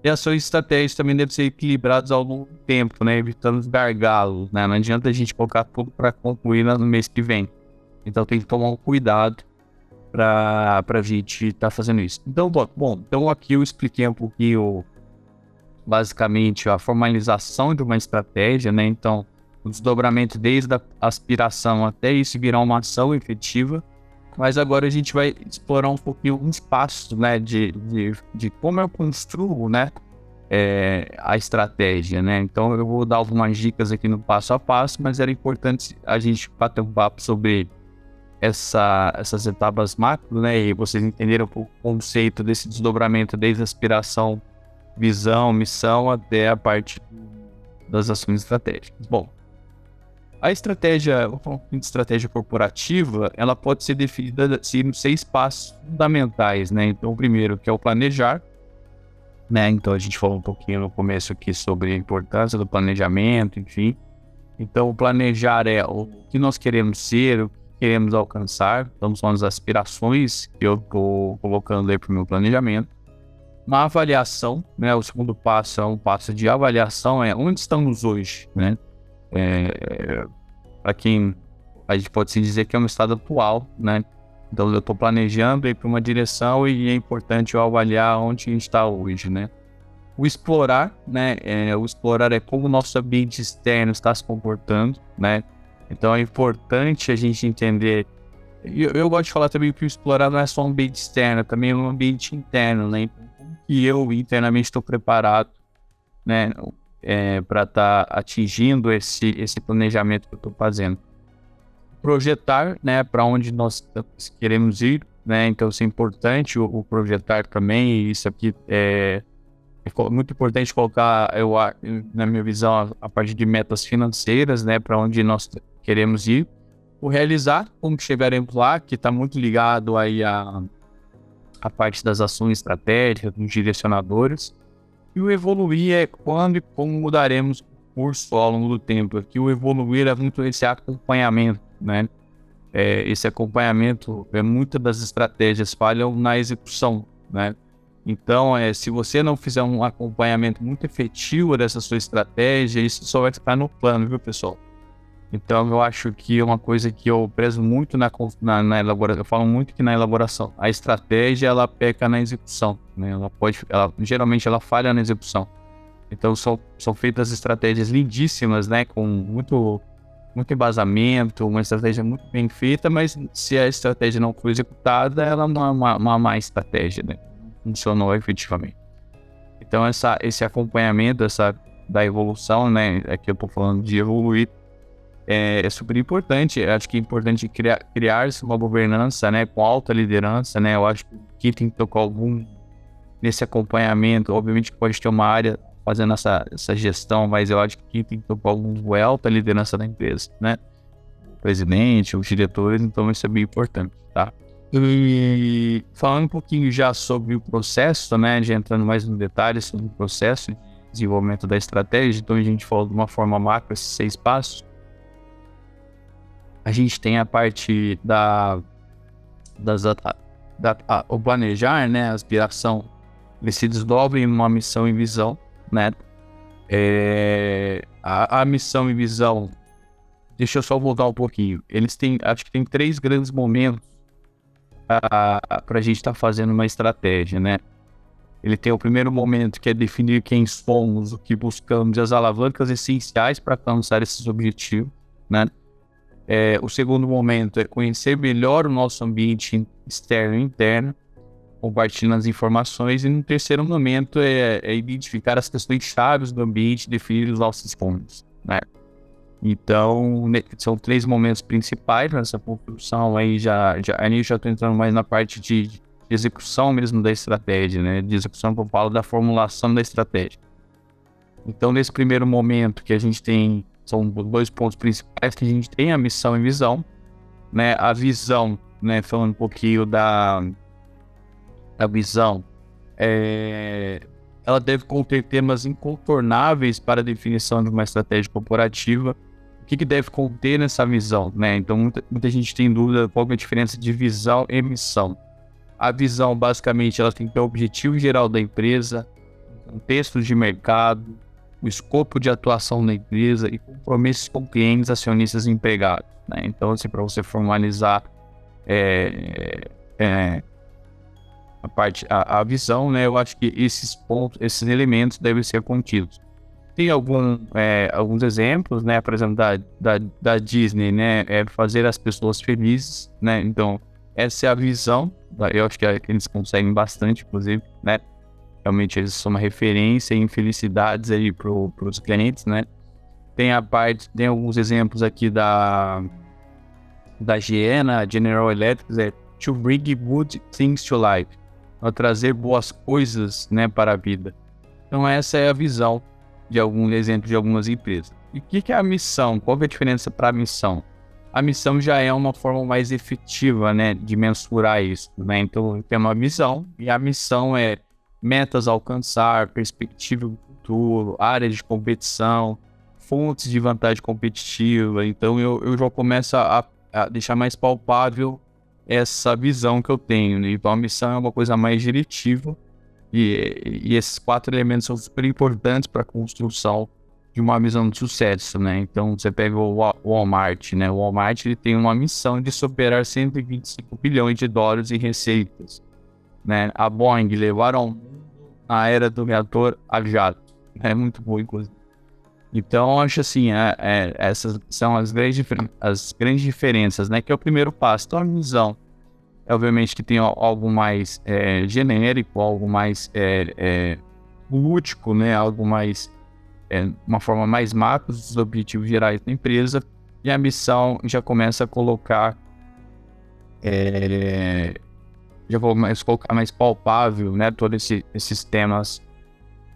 E 0.05 0.11
ações 0.11 0.45
estratégicas 0.45 0.95
também 0.95 1.17
devem 1.17 1.33
ser 1.33 1.45
equilibradas 1.45 2.11
ao 2.11 2.23
longo 2.23 2.45
do 2.45 2.59
tempo, 2.59 3.03
né? 3.03 3.17
Evitando 3.17 3.59
os 3.59 3.67
gargalos, 3.67 4.53
né? 4.53 4.67
Não 4.67 4.75
adianta 4.75 5.09
a 5.09 5.13
gente 5.13 5.35
colocar 5.35 5.65
tudo 5.65 5.91
para 5.91 6.13
concluir 6.13 6.63
no 6.63 6.79
mês 6.81 7.09
que 7.09 7.23
vem. 7.23 7.49
Então 8.05 8.27
tem 8.27 8.39
que 8.39 8.45
tomar 8.45 8.69
um 8.69 8.77
cuidado 8.77 9.43
para 10.13 10.85
a 10.87 11.03
gente 11.03 11.47
estar 11.47 11.69
tá 11.69 11.71
fazendo 11.71 12.03
isso. 12.03 12.21
Então, 12.27 12.51
bom, 12.51 12.69
bom, 12.77 13.03
então 13.09 13.31
aqui 13.31 13.55
eu 13.55 13.63
expliquei 13.63 14.07
um 14.07 14.13
pouquinho, 14.13 14.85
basicamente, 15.87 16.69
a 16.69 16.79
formalização 16.79 17.75
de 17.75 17.83
uma 17.83 17.97
estratégia, 17.97 18.71
né? 18.71 18.85
Então, 18.85 19.25
o 19.65 19.71
desdobramento 19.71 20.39
desde 20.39 20.75
a 20.75 20.83
aspiração 21.01 21.87
até 21.87 22.13
isso 22.13 22.39
virar 22.39 22.61
uma 22.61 22.79
ação 22.79 23.15
efetiva 23.15 23.83
mas 24.37 24.59
agora 24.59 24.87
a 24.87 24.91
gente 24.91 25.13
vai 25.13 25.35
explorar 25.49 25.89
um 25.89 25.97
pouquinho 25.97 26.41
um 26.43 26.49
espaço, 26.49 27.17
né, 27.17 27.39
de, 27.39 27.73
de, 27.73 28.13
de 28.35 28.51
como 28.51 28.81
eu 28.81 28.89
construo, 28.89 29.69
né, 29.69 29.91
é, 30.51 31.15
a 31.19 31.37
estratégia, 31.37 32.23
né? 32.23 32.39
Então 32.39 32.75
eu 32.75 32.87
vou 32.87 33.05
dar 33.05 33.17
algumas 33.17 33.57
dicas 33.57 33.91
aqui 33.91 34.07
no 34.07 34.19
passo 34.19 34.53
a 34.55 34.59
passo, 34.59 35.03
mas 35.03 35.19
era 35.19 35.31
importante 35.31 35.97
a 36.05 36.19
gente 36.19 36.51
bater 36.59 36.81
um 36.81 36.93
papo 36.93 37.23
sobre 37.23 37.69
essa, 38.41 39.13
essas 39.17 39.47
etapas 39.47 39.97
macro, 39.97 40.41
né? 40.41 40.59
E 40.59 40.73
vocês 40.73 41.03
entenderam 41.03 41.49
o 41.55 41.67
conceito 41.83 42.45
desse 42.45 42.69
desdobramento 42.69 43.37
desde 43.37 43.63
aspiração, 43.63 44.41
visão, 44.97 45.53
missão 45.53 46.11
até 46.11 46.49
a 46.49 46.57
parte 46.57 47.01
das 47.89 48.11
ações 48.11 48.43
estratégicas. 48.43 49.07
Bom, 49.07 49.29
a 50.45 50.53
estratégia, 50.53 51.27
a 51.27 51.77
estratégia 51.77 52.29
corporativa, 52.29 53.33
ela 53.35 53.57
pode 53.57 53.83
ser 53.83 53.95
definida 53.95 54.61
assim, 54.61 54.81
em 54.81 54.93
seis 54.93 55.25
passos 55.25 55.75
fundamentais, 55.87 56.71
né? 56.71 56.85
Então, 56.85 57.13
o 57.13 57.17
primeiro, 57.17 57.57
que 57.57 57.71
é 57.71 57.73
o 57.73 57.79
planejar, 57.79 58.43
né? 59.49 59.71
Então, 59.71 59.95
a 59.95 59.99
gente 59.99 60.19
falou 60.19 60.37
um 60.37 60.43
pouquinho 60.43 60.81
no 60.81 60.91
começo 60.91 61.33
aqui 61.33 61.55
sobre 61.55 61.95
a 61.95 61.97
importância 61.97 62.59
do 62.59 62.67
planejamento, 62.67 63.59
enfim. 63.59 63.97
Então, 64.59 64.91
o 64.91 64.95
planejar 64.95 65.67
é 65.67 65.83
o 65.83 66.11
que 66.29 66.39
nós 66.39 66.59
queremos 66.59 66.99
ser, 66.99 67.49
queremos 67.81 68.13
alcançar, 68.13 68.91
então 68.99 69.17
são 69.17 69.31
as 69.31 69.43
aspirações 69.43 70.45
que 70.61 70.67
eu 70.67 70.75
estou 70.75 71.39
colocando 71.39 71.91
aí 71.91 71.97
para 71.97 72.11
o 72.11 72.13
meu 72.13 72.27
planejamento. 72.27 72.89
Uma 73.67 73.85
avaliação, 73.85 74.63
né? 74.77 74.95
O 74.95 75.03
segundo 75.03 75.35
passo 75.35 75.81
é 75.81 75.87
um 75.87 75.97
passo 75.97 76.35
de 76.35 76.51
avaliação, 76.51 77.25
é 77.25 77.35
onde 77.35 77.61
estamos 77.61 78.05
hoje, 78.05 78.47
né? 78.55 78.77
É, 79.35 80.27
para 80.83 80.95
quem 80.95 81.35
a 81.87 81.97
gente 81.97 82.11
pode 82.11 82.31
se 82.31 82.41
dizer 82.41 82.65
que 82.65 82.77
é 82.77 82.79
um 82.79 82.87
estado 82.87 83.15
atual, 83.15 83.67
né? 83.79 84.05
Então 84.53 84.73
eu 84.73 84.79
estou 84.79 84.95
planejando 84.95 85.67
ir 85.67 85.75
para 85.75 85.89
uma 85.89 86.01
direção 86.01 86.67
e 86.67 86.89
é 86.89 86.95
importante 86.95 87.55
eu 87.55 87.61
avaliar 87.61 88.19
onde 88.21 88.49
a 88.49 88.53
gente 88.53 88.63
está 88.63 88.87
hoje, 88.87 89.29
né? 89.29 89.51
O 90.17 90.25
explorar, 90.25 90.95
né? 91.07 91.37
É, 91.43 91.77
o 91.77 91.85
explorar 91.85 92.31
é 92.33 92.39
como 92.39 92.67
o 92.67 92.69
nosso 92.69 92.97
ambiente 92.99 93.41
externo 93.41 93.91
está 93.91 94.15
se 94.15 94.23
comportando, 94.23 95.01
né? 95.19 95.43
Então 95.91 96.15
é 96.15 96.21
importante 96.21 97.11
a 97.11 97.17
gente 97.17 97.47
entender. 97.47 98.07
Eu, 98.65 98.91
eu 98.93 99.11
gosto 99.11 99.25
de 99.25 99.33
falar 99.33 99.49
também 99.49 99.73
que 99.73 99.85
o 99.85 99.87
explorar 99.87 100.31
não 100.31 100.39
é 100.39 100.47
só 100.47 100.65
um 100.65 100.69
ambiente 100.69 100.97
externo, 100.97 101.41
é 101.41 101.45
também 101.45 101.75
um 101.75 101.89
ambiente 101.89 102.37
interno, 102.37 102.89
né? 102.89 103.11
E 103.69 103.85
eu 103.85 104.13
internamente 104.13 104.67
estou 104.67 104.81
preparado, 104.81 105.51
né? 106.25 106.53
É, 107.07 107.43
para 107.43 107.65
estar 107.65 108.07
tá 108.07 108.19
atingindo 108.19 108.91
esse, 108.91 109.35
esse 109.37 109.61
planejamento 109.61 110.27
que 110.27 110.35
eu 110.35 110.39
estou 110.39 110.53
fazendo. 110.53 110.99
Projetar, 112.01 112.79
né? 112.83 113.05
Para 113.05 113.25
onde 113.25 113.53
nós 113.53 113.87
queremos 114.41 114.81
ir, 114.81 115.07
né? 115.25 115.47
Então 115.49 115.69
isso 115.69 115.83
é 115.83 115.87
importante 115.87 116.59
o, 116.59 116.65
o 116.65 116.83
projetar 116.83 117.47
também. 117.47 118.11
isso 118.11 118.27
aqui 118.27 118.55
é 118.67 119.23
é 119.85 120.11
muito 120.11 120.33
importante 120.33 120.73
colocar, 120.73 121.31
eu, 121.37 121.53
na 122.15 122.25
minha 122.25 122.43
visão, 122.43 122.97
a, 122.99 123.09
parte 123.09 123.35
de 123.35 123.45
metas 123.45 123.85
financeiras, 123.85 124.65
né, 124.65 124.79
para 124.79 124.99
onde 124.99 125.23
nós 125.23 125.51
queremos 125.83 126.27
ir. 126.27 126.49
O 127.03 127.09
realizar, 127.09 127.69
como 127.83 127.97
estiveremos 127.97 128.55
lá, 128.55 128.81
que 128.81 128.95
está 128.95 129.13
muito 129.13 129.39
ligado 129.39 129.99
aí 129.99 130.25
a, 130.25 130.63
a 131.61 131.69
parte 131.69 132.03
das 132.03 132.23
ações 132.23 132.59
estratégicas, 132.59 133.35
dos 133.35 133.51
direcionadores. 133.51 134.55
E 135.15 135.21
o 135.21 135.31
evoluir 135.31 135.95
é 135.95 136.07
quando 136.07 136.57
e 136.57 136.61
como 136.61 136.93
mudaremos 137.01 137.61
o 137.61 137.95
curso 137.95 138.35
ao 138.35 138.51
longo 138.51 138.69
do 138.69 138.79
tempo. 138.79 139.19
Aqui 139.19 139.39
o 139.39 139.51
evoluir 139.51 140.07
é 140.07 140.15
muito 140.15 140.43
esse 140.43 140.67
acompanhamento, 140.67 141.61
né? 141.81 142.09
É, 142.73 143.09
esse 143.09 143.29
acompanhamento, 143.29 144.27
é, 144.33 144.43
muitas 144.43 144.83
das 144.83 145.01
estratégias 145.01 145.73
falham 145.73 146.15
na 146.17 146.37
execução, 146.37 147.07
né? 147.31 147.55
Então, 148.05 148.57
é, 148.57 148.75
se 148.75 148.91
você 148.91 149.23
não 149.23 149.37
fizer 149.37 149.63
um 149.63 149.83
acompanhamento 149.83 150.63
muito 150.63 150.85
efetivo 150.85 151.57
dessa 151.57 151.81
sua 151.81 151.97
estratégia, 151.97 152.81
isso 152.81 153.05
só 153.05 153.23
vai 153.23 153.33
ficar 153.33 153.57
no 153.57 153.69
plano, 153.69 154.09
viu, 154.09 154.19
pessoal? 154.19 154.59
Então, 155.35 155.69
eu 155.69 155.83
acho 155.83 156.13
que 156.13 156.39
é 156.39 156.45
uma 156.45 156.59
coisa 156.59 156.93
que 156.93 157.11
eu 157.11 157.29
prezo 157.35 157.61
muito 157.61 157.99
na, 157.99 158.09
na, 158.41 158.63
na 158.63 158.79
elaboração, 158.79 159.21
eu 159.21 159.25
falo 159.25 159.45
muito 159.45 159.75
que 159.75 159.83
na 159.83 159.93
elaboração, 159.93 160.53
a 160.57 160.71
estratégia, 160.71 161.49
ela 161.49 161.67
peca 161.67 162.09
na 162.09 162.21
execução, 162.21 162.79
né? 162.97 163.11
Ela 163.11 163.29
pode, 163.29 163.59
ela, 163.69 163.93
geralmente, 163.99 164.47
ela 164.47 164.61
falha 164.61 164.95
na 164.95 165.01
execução. 165.01 165.49
Então, 166.09 166.37
são, 166.37 166.57
são 166.79 166.95
feitas 166.95 167.33
estratégias 167.33 167.89
lindíssimas, 167.89 168.69
né? 168.69 168.85
Com 168.85 169.05
muito, 169.05 169.81
muito 170.37 170.55
embasamento, 170.55 171.49
uma 171.49 171.63
estratégia 171.63 172.05
muito 172.05 172.25
bem 172.31 172.49
feita, 172.49 172.89
mas 172.89 173.19
se 173.33 173.59
a 173.59 173.67
estratégia 173.67 174.21
não 174.21 174.33
for 174.33 174.51
executada, 174.51 175.25
ela 175.25 175.49
não 175.49 175.65
é 175.67 175.71
uma, 175.73 175.97
uma 175.97 176.17
má 176.17 176.39
estratégia, 176.39 177.03
né? 177.05 177.19
funcionou 177.65 178.15
efetivamente. 178.15 178.77
Então 179.61 179.85
essa, 179.85 180.19
esse 180.21 180.45
acompanhamento 180.45 181.25
essa, 181.25 181.57
da 181.89 182.05
evolução, 182.05 182.71
né, 182.71 182.99
aqui 183.09 183.29
é 183.29 183.31
eu 183.31 183.35
estou 183.35 183.49
falando 183.49 183.83
de 183.83 183.97
evoluir, 183.97 184.49
é, 185.27 185.65
é, 185.65 185.71
super 185.71 185.97
importante. 185.97 186.63
Acho 186.65 186.89
que 186.89 186.97
é 186.97 187.01
importante 187.01 187.49
criar, 187.49 187.79
criar-se 187.95 188.45
uma 188.45 188.57
governança, 188.57 189.31
né, 189.31 189.47
com 189.47 189.65
alta 189.65 189.93
liderança, 189.93 190.61
né. 190.61 190.75
Eu 190.75 190.87
acho 190.87 191.05
que 191.39 191.53
tem 191.53 191.71
que 191.71 191.77
tocar 191.77 192.01
algum 192.01 192.45
nesse 193.23 193.43
acompanhamento. 193.43 194.33
Obviamente 194.33 194.73
pode 194.73 195.01
ter 195.01 195.09
uma 195.09 195.27
área 195.27 195.59
fazendo 195.85 196.15
essa, 196.15 196.45
essa 196.51 196.75
gestão, 196.75 197.27
mas 197.27 197.51
eu 197.51 197.61
acho 197.61 197.77
que 197.79 198.03
tem 198.03 198.19
que 198.19 198.27
tocar 198.27 198.51
algum 198.51 198.95
alta 198.95 199.29
liderança 199.29 199.77
da 199.77 199.85
empresa, 199.85 200.31
né. 200.41 200.57
O 201.27 201.41
presidente, 201.41 202.17
os 202.17 202.27
diretores, 202.27 202.81
então 202.81 203.11
isso 203.11 203.27
é 203.27 203.29
bem 203.29 203.43
importante, 203.43 203.93
tá? 204.15 204.33
E 204.73 205.85
falando 205.93 206.25
um 206.25 206.29
pouquinho 206.29 206.71
já 206.73 206.93
sobre 206.93 207.37
o 207.37 207.41
processo, 207.41 208.19
né, 208.19 208.43
já 208.43 208.55
entrando 208.55 208.85
mais 208.85 209.07
no 209.07 209.17
detalhe 209.17 209.61
sobre 209.61 209.87
o 209.87 209.91
processo 209.91 210.51
de 210.51 210.59
desenvolvimento 210.91 211.47
da 211.47 211.57
estratégia, 211.57 212.21
então 212.21 212.35
a 212.35 212.43
gente 212.43 212.65
falou 212.65 212.89
de 212.89 212.95
uma 212.95 213.07
forma 213.07 213.39
macro 213.39 213.73
esses 213.73 213.87
seis 213.87 214.17
passos. 214.17 214.65
A 216.65 216.73
gente 216.73 217.01
tem 217.01 217.19
a 217.19 217.27
parte 217.27 217.99
da, 218.03 218.61
das, 219.59 219.83
da, 219.83 219.95
da 220.59 220.77
a, 220.89 221.05
o 221.09 221.19
planejar, 221.19 221.89
né, 221.89 222.11
a 222.11 222.13
aspiração, 222.15 222.85
ele 223.43 223.53
se 223.53 223.69
desdobra 223.69 224.19
em 224.19 224.27
uma 224.27 224.49
missão 224.49 224.89
e 224.89 224.93
visão, 224.93 225.37
né, 225.71 225.93
é, 226.69 227.85
a, 228.03 228.41
a 228.41 228.45
missão 228.45 228.91
e 228.91 228.95
visão, 228.95 229.51
deixa 230.39 230.59
eu 230.59 230.63
só 230.63 230.79
voltar 230.79 231.07
um 231.07 231.13
pouquinho, 231.13 231.63
eles 231.69 231.97
têm, 231.97 232.19
acho 232.23 232.45
que 232.45 232.51
tem 232.51 232.65
três 232.65 232.99
grandes 232.99 233.31
momentos 233.31 233.87
para 234.87 235.41
a 235.69 235.81
gente 235.81 235.97
estar 235.97 236.13
tá 236.13 236.15
fazendo 236.15 236.53
uma 236.53 236.67
estratégia, 236.67 237.41
né? 237.41 237.59
Ele 238.43 238.57
tem 238.57 238.71
o 238.71 238.79
primeiro 238.79 239.11
momento 239.11 239.59
que 239.59 239.71
é 239.71 239.75
definir 239.75 240.23
quem 240.23 240.45
somos, 240.45 241.15
o 241.15 241.19
que 241.19 241.35
buscamos 241.35 241.97
e 241.97 242.01
as 242.01 242.13
alavancas 242.13 242.69
essenciais 242.69 243.41
para 243.41 243.55
alcançar 243.55 244.03
esses 244.03 244.27
objetivos, 244.27 244.93
né? 245.31 245.47
É, 246.27 246.59
o 246.63 246.69
segundo 246.69 247.07
momento 247.07 247.61
é 247.61 247.65
conhecer 247.65 248.17
melhor 248.17 248.67
o 248.67 248.71
nosso 248.71 249.05
ambiente 249.05 249.67
externo 249.87 250.35
e 250.35 250.41
interno, 250.41 250.95
compartilhando 251.61 252.17
as 252.17 252.27
informações. 252.27 253.05
E 253.05 253.09
no 253.09 253.23
terceiro 253.23 253.65
momento 253.65 254.19
é, 254.19 254.61
é 254.63 254.75
identificar 254.75 255.39
as 255.39 255.49
questões 255.49 255.83
chaves 255.85 256.33
do 256.33 256.43
ambiente 256.43 256.89
definir 256.89 257.31
os 257.31 257.39
nossos 257.39 257.75
pontos, 257.75 258.25
né? 258.45 258.61
Então, 259.47 260.25
são 260.57 260.75
três 260.75 261.05
momentos 261.05 261.43
principais 261.43 262.11
nessa 262.11 262.39
construção 262.39 263.15
aí, 263.15 263.39
já, 263.39 263.77
já, 263.83 263.95
já 264.23 264.37
estou 264.37 264.51
entrando 264.51 264.75
mais 264.75 264.95
na 264.95 265.05
parte 265.05 265.39
de, 265.39 265.67
de, 265.67 265.83
execução 266.09 266.73
mesmo 266.73 267.03
da 267.03 267.13
estratégia, 267.13 267.83
né? 267.83 268.01
De 268.01 268.15
execução 268.15 268.55
que 268.55 268.61
eu 268.63 268.67
falo 268.67 268.89
da 268.89 269.03
formulação 269.03 269.75
da 269.75 269.83
estratégia. 269.83 270.41
Então, 271.47 271.73
nesse 271.73 271.93
primeiro 271.93 272.27
momento 272.27 272.83
que 272.83 272.95
a 272.95 272.99
gente 272.99 273.23
tem, 273.23 273.67
são 273.85 274.09
dois 274.09 274.49
pontos 274.49 274.77
principais 274.77 275.35
que 275.35 275.45
a 275.45 275.49
gente 275.49 275.69
tem, 275.69 275.93
a 275.93 275.99
missão 275.99 276.37
e 276.37 276.41
visão, 276.41 276.85
né? 277.53 277.77
A 277.79 277.93
visão, 277.93 278.59
né? 278.81 279.03
Falando 279.03 279.31
um 279.31 279.35
pouquinho 279.35 279.85
da, 279.85 280.43
da 281.77 281.87
visão, 281.87 282.43
é, 282.97 284.01
ela 284.47 284.59
deve 284.59 284.85
conter 284.85 285.23
temas 285.23 285.67
incontornáveis 285.67 286.79
para 286.79 287.01
a 287.01 287.05
definição 287.05 287.63
de 287.63 287.71
uma 287.71 287.83
estratégia 287.83 288.31
corporativa, 288.31 289.17
o 289.63 289.65
que, 289.67 289.77
que 289.77 289.85
deve 289.85 290.11
conter 290.11 290.59
nessa 290.59 290.85
visão, 290.85 291.33
né? 291.35 291.57
Então, 291.57 291.77
muita, 291.77 292.05
muita 292.11 292.29
gente 292.31 292.55
tem 292.55 292.73
dúvida 292.73 293.09
qual 293.09 293.27
é 293.31 293.33
a 293.33 293.37
diferença 293.37 293.79
de 293.79 293.93
visão 293.93 294.47
e 294.49 294.61
missão. 294.61 295.17
A 295.79 295.91
visão, 295.91 296.37
basicamente, 296.37 297.01
ela 297.01 297.13
tem 297.13 297.27
que 297.27 297.35
ter 297.35 297.41
o 297.41 297.45
objetivo 297.45 297.99
geral 297.99 298.29
da 298.29 298.39
empresa, 298.39 299.07
contexto 299.67 300.23
de 300.23 300.35
mercado, 300.35 301.19
o 301.65 301.69
escopo 301.69 302.21
de 302.21 302.29
atuação 302.29 302.85
da 302.85 302.93
empresa 302.93 303.49
e 303.49 303.57
compromissos 303.57 304.29
com 304.29 304.47
clientes, 304.47 304.91
acionistas 304.91 305.47
e 305.47 305.51
empregados. 305.51 306.05
Né? 306.29 306.43
Então, 306.45 306.73
assim, 306.73 306.91
para 306.91 307.03
você 307.03 307.23
formalizar 307.23 308.05
é, 308.67 309.71
é, 309.99 310.43
a 311.63 311.69
parte, 311.69 312.05
a, 312.11 312.41
a, 312.41 312.45
visão, 312.45 312.91
né? 312.91 313.07
Eu 313.07 313.17
acho 313.17 313.39
que 313.39 313.51
esses 313.57 313.95
pontos, 313.95 314.39
esses 314.43 314.69
elementos 314.69 315.19
devem 315.19 315.43
ser 315.43 315.63
contidos. 315.63 316.21
Tem 316.77 316.91
algum, 316.91 317.39
é, 317.55 317.91
alguns 317.95 318.23
exemplos, 318.23 318.83
né? 318.83 319.01
Por 319.01 319.15
exemplo, 319.15 319.35
da, 319.35 319.57
da, 319.81 319.99
da, 320.21 320.39
Disney, 320.39 320.93
né? 320.93 321.25
É 321.29 321.47
fazer 321.47 321.87
as 321.87 321.97
pessoas 321.97 322.43
felizes, 322.43 323.11
né? 323.23 323.41
Então, 323.41 323.81
essa 324.15 324.47
é 324.47 324.49
a 324.51 324.55
visão. 324.55 325.11
Eu 325.53 325.65
acho 325.65 325.79
que 325.79 325.87
eles 326.09 326.27
conseguem 326.27 326.75
bastante, 326.75 327.25
inclusive, 327.27 327.63
né? 327.83 327.99
Realmente 328.65 328.99
eles 328.99 329.13
são 329.13 329.31
uma 329.31 329.39
referência 329.39 330.15
em 330.15 330.27
felicidades 330.27 331.11
aí 331.11 331.31
para 331.31 331.51
os 331.51 331.99
clientes, 331.99 332.47
né? 332.47 332.65
Tem 333.37 333.53
a 333.53 333.61
parte, 333.61 334.09
tem 334.11 334.27
alguns 334.27 334.57
exemplos 334.57 335.03
aqui 335.03 335.29
da 335.29 336.03
da 337.21 337.39
GE, 337.39 337.83
né? 337.85 338.07
General 338.11 338.51
Electric, 338.51 339.01
é 339.01 339.13
to 339.39 339.53
bring 339.53 339.95
good 339.95 340.41
things 340.51 340.83
to 340.85 340.97
life, 340.97 341.29
a 341.83 341.93
trazer 341.93 342.33
boas 342.33 342.73
coisas, 342.73 343.47
né, 343.51 343.69
para 343.69 343.93
a 343.93 343.97
vida. 343.97 344.35
Então 344.87 345.07
essa 345.07 345.37
é 345.37 345.51
a 345.51 345.53
visão 345.53 346.03
de 346.49 346.59
algum 346.59 346.91
exemplo 346.91 347.29
de 347.29 347.35
algumas 347.35 347.69
empresas. 347.69 348.13
E 348.33 348.39
o 348.39 348.43
que, 348.43 348.63
que 348.63 348.73
é 348.73 348.77
a 348.77 348.83
missão? 348.83 349.39
Qual 349.39 349.61
é 349.61 349.65
a 349.65 349.69
diferença 349.69 350.11
para 350.11 350.29
a 350.29 350.33
missão? 350.33 350.83
A 351.33 351.43
missão 351.43 351.81
já 351.81 351.99
é 351.99 352.13
uma 352.13 352.33
forma 352.33 352.65
mais 352.65 352.93
efetiva, 352.93 353.75
né, 353.75 353.93
de 353.93 354.17
mensurar 354.17 354.83
isso, 354.83 355.11
né? 355.19 355.41
Então 355.41 355.83
tem 355.83 355.99
uma 355.99 356.15
missão 356.15 356.67
e 356.79 356.89
a 356.89 356.99
missão 356.99 357.57
é 357.57 357.77
metas 358.25 358.67
a 358.67 358.73
alcançar, 358.73 359.49
perspectiva 359.49 360.27
do 360.27 360.39
futuro, 360.49 361.15
área 361.19 361.49
de 361.51 361.63
competição, 361.63 362.59
fontes 362.99 363.51
de 363.51 363.61
vantagem 363.61 364.03
competitiva. 364.03 365.05
Então 365.05 365.39
eu, 365.39 365.61
eu 365.63 365.77
já 365.77 365.91
começo 365.91 366.35
a, 366.37 366.67
deixar 367.11 367.37
mais 367.37 367.55
palpável 367.55 368.41
essa 368.87 369.37
visão 369.37 369.83
que 369.83 369.91
eu 369.91 369.99
tenho. 369.99 370.39
Né? 370.39 370.53
Então 370.53 370.71
a 370.71 370.77
missão 370.77 371.13
é 371.13 371.19
uma 371.19 371.31
coisa 371.31 371.55
mais 371.55 371.83
diretiva 371.83 372.57
e, 373.13 373.83
e 373.85 373.95
esses 373.95 374.19
quatro 374.19 374.55
elementos 374.55 374.87
são 374.87 374.97
super 374.97 375.25
importantes 375.27 375.87
para 375.87 376.01
a 376.01 376.05
construção 376.05 376.89
de 377.35 377.43
uma 377.43 377.59
visão 377.61 377.91
de 377.91 377.99
sucesso, 377.99 378.61
né? 378.61 378.79
Então 378.79 379.19
você 379.19 379.31
pega 379.31 379.57
o 379.59 379.75
Walmart, 380.05 380.73
né? 380.75 380.89
O 380.89 380.99
Walmart 380.99 381.45
ele 381.45 381.57
tem 381.57 381.75
uma 381.75 381.93
missão 381.93 382.41
de 382.41 382.53
superar 382.53 383.05
125 383.05 383.99
bilhões 384.01 384.39
de 384.39 384.47
dólares 384.47 384.93
em 384.93 384.99
receitas, 384.99 385.83
né? 386.45 386.71
A 386.77 386.89
Boeing 386.89 387.27
levar 387.27 387.75
ao 387.75 387.89
mundo 387.89 388.14
a 388.69 388.89
era 388.89 389.11
do 389.11 389.25
reator 389.25 389.77
a 389.89 390.03
jato, 390.03 390.55
é 390.81 390.95
muito 390.95 391.21
bom 391.23 391.39
inclusive. 391.39 391.75
Então 392.53 393.01
acho 393.01 393.21
assim, 393.21 393.51
é, 393.51 393.75
é, 393.79 394.15
essas 394.17 394.61
são 394.71 394.97
as 394.97 395.11
grandes, 395.11 395.45
as 395.81 396.15
grandes 396.19 396.43
diferenças, 396.43 397.09
né? 397.09 397.21
Que 397.21 397.33
é 397.33 397.35
o 397.35 397.39
primeiro 397.39 397.73
passo. 397.73 398.07
Então 398.07 398.21
a 398.21 398.25
visão, 398.25 398.77
obviamente 399.49 399.97
que 399.97 400.05
tem 400.05 400.19
algo 400.19 400.71
mais 400.71 401.21
é, 401.25 401.67
genérico, 401.67 402.41
algo 402.41 402.69
mais 402.69 403.11
é, 403.13 403.53
é, 403.57 403.99
lúdico, 404.49 405.13
né? 405.15 405.35
Algo 405.35 405.67
mais 405.67 406.09
é, 406.71 406.89
uma 407.09 407.19
forma 407.19 407.45
mais 407.45 407.73
macro 407.73 408.13
dos 408.13 408.37
objetivos 408.37 408.89
gerais 408.89 409.21
da 409.21 409.33
empresa 409.33 409.83
e 410.23 410.31
a 410.31 410.39
missão 410.39 410.99
já 411.03 411.21
começa 411.21 411.65
a 411.65 411.67
colocar 411.67 412.39
é, 413.63 414.75
já 415.49 415.59
vou 415.59 415.75
mais 415.75 416.03
colocar 416.03 416.35
mais 416.35 416.51
palpável 416.51 417.33
né 417.33 417.51
todos 417.51 417.83
esse, 417.83 418.05
esses 418.15 418.45
temas 418.45 419.03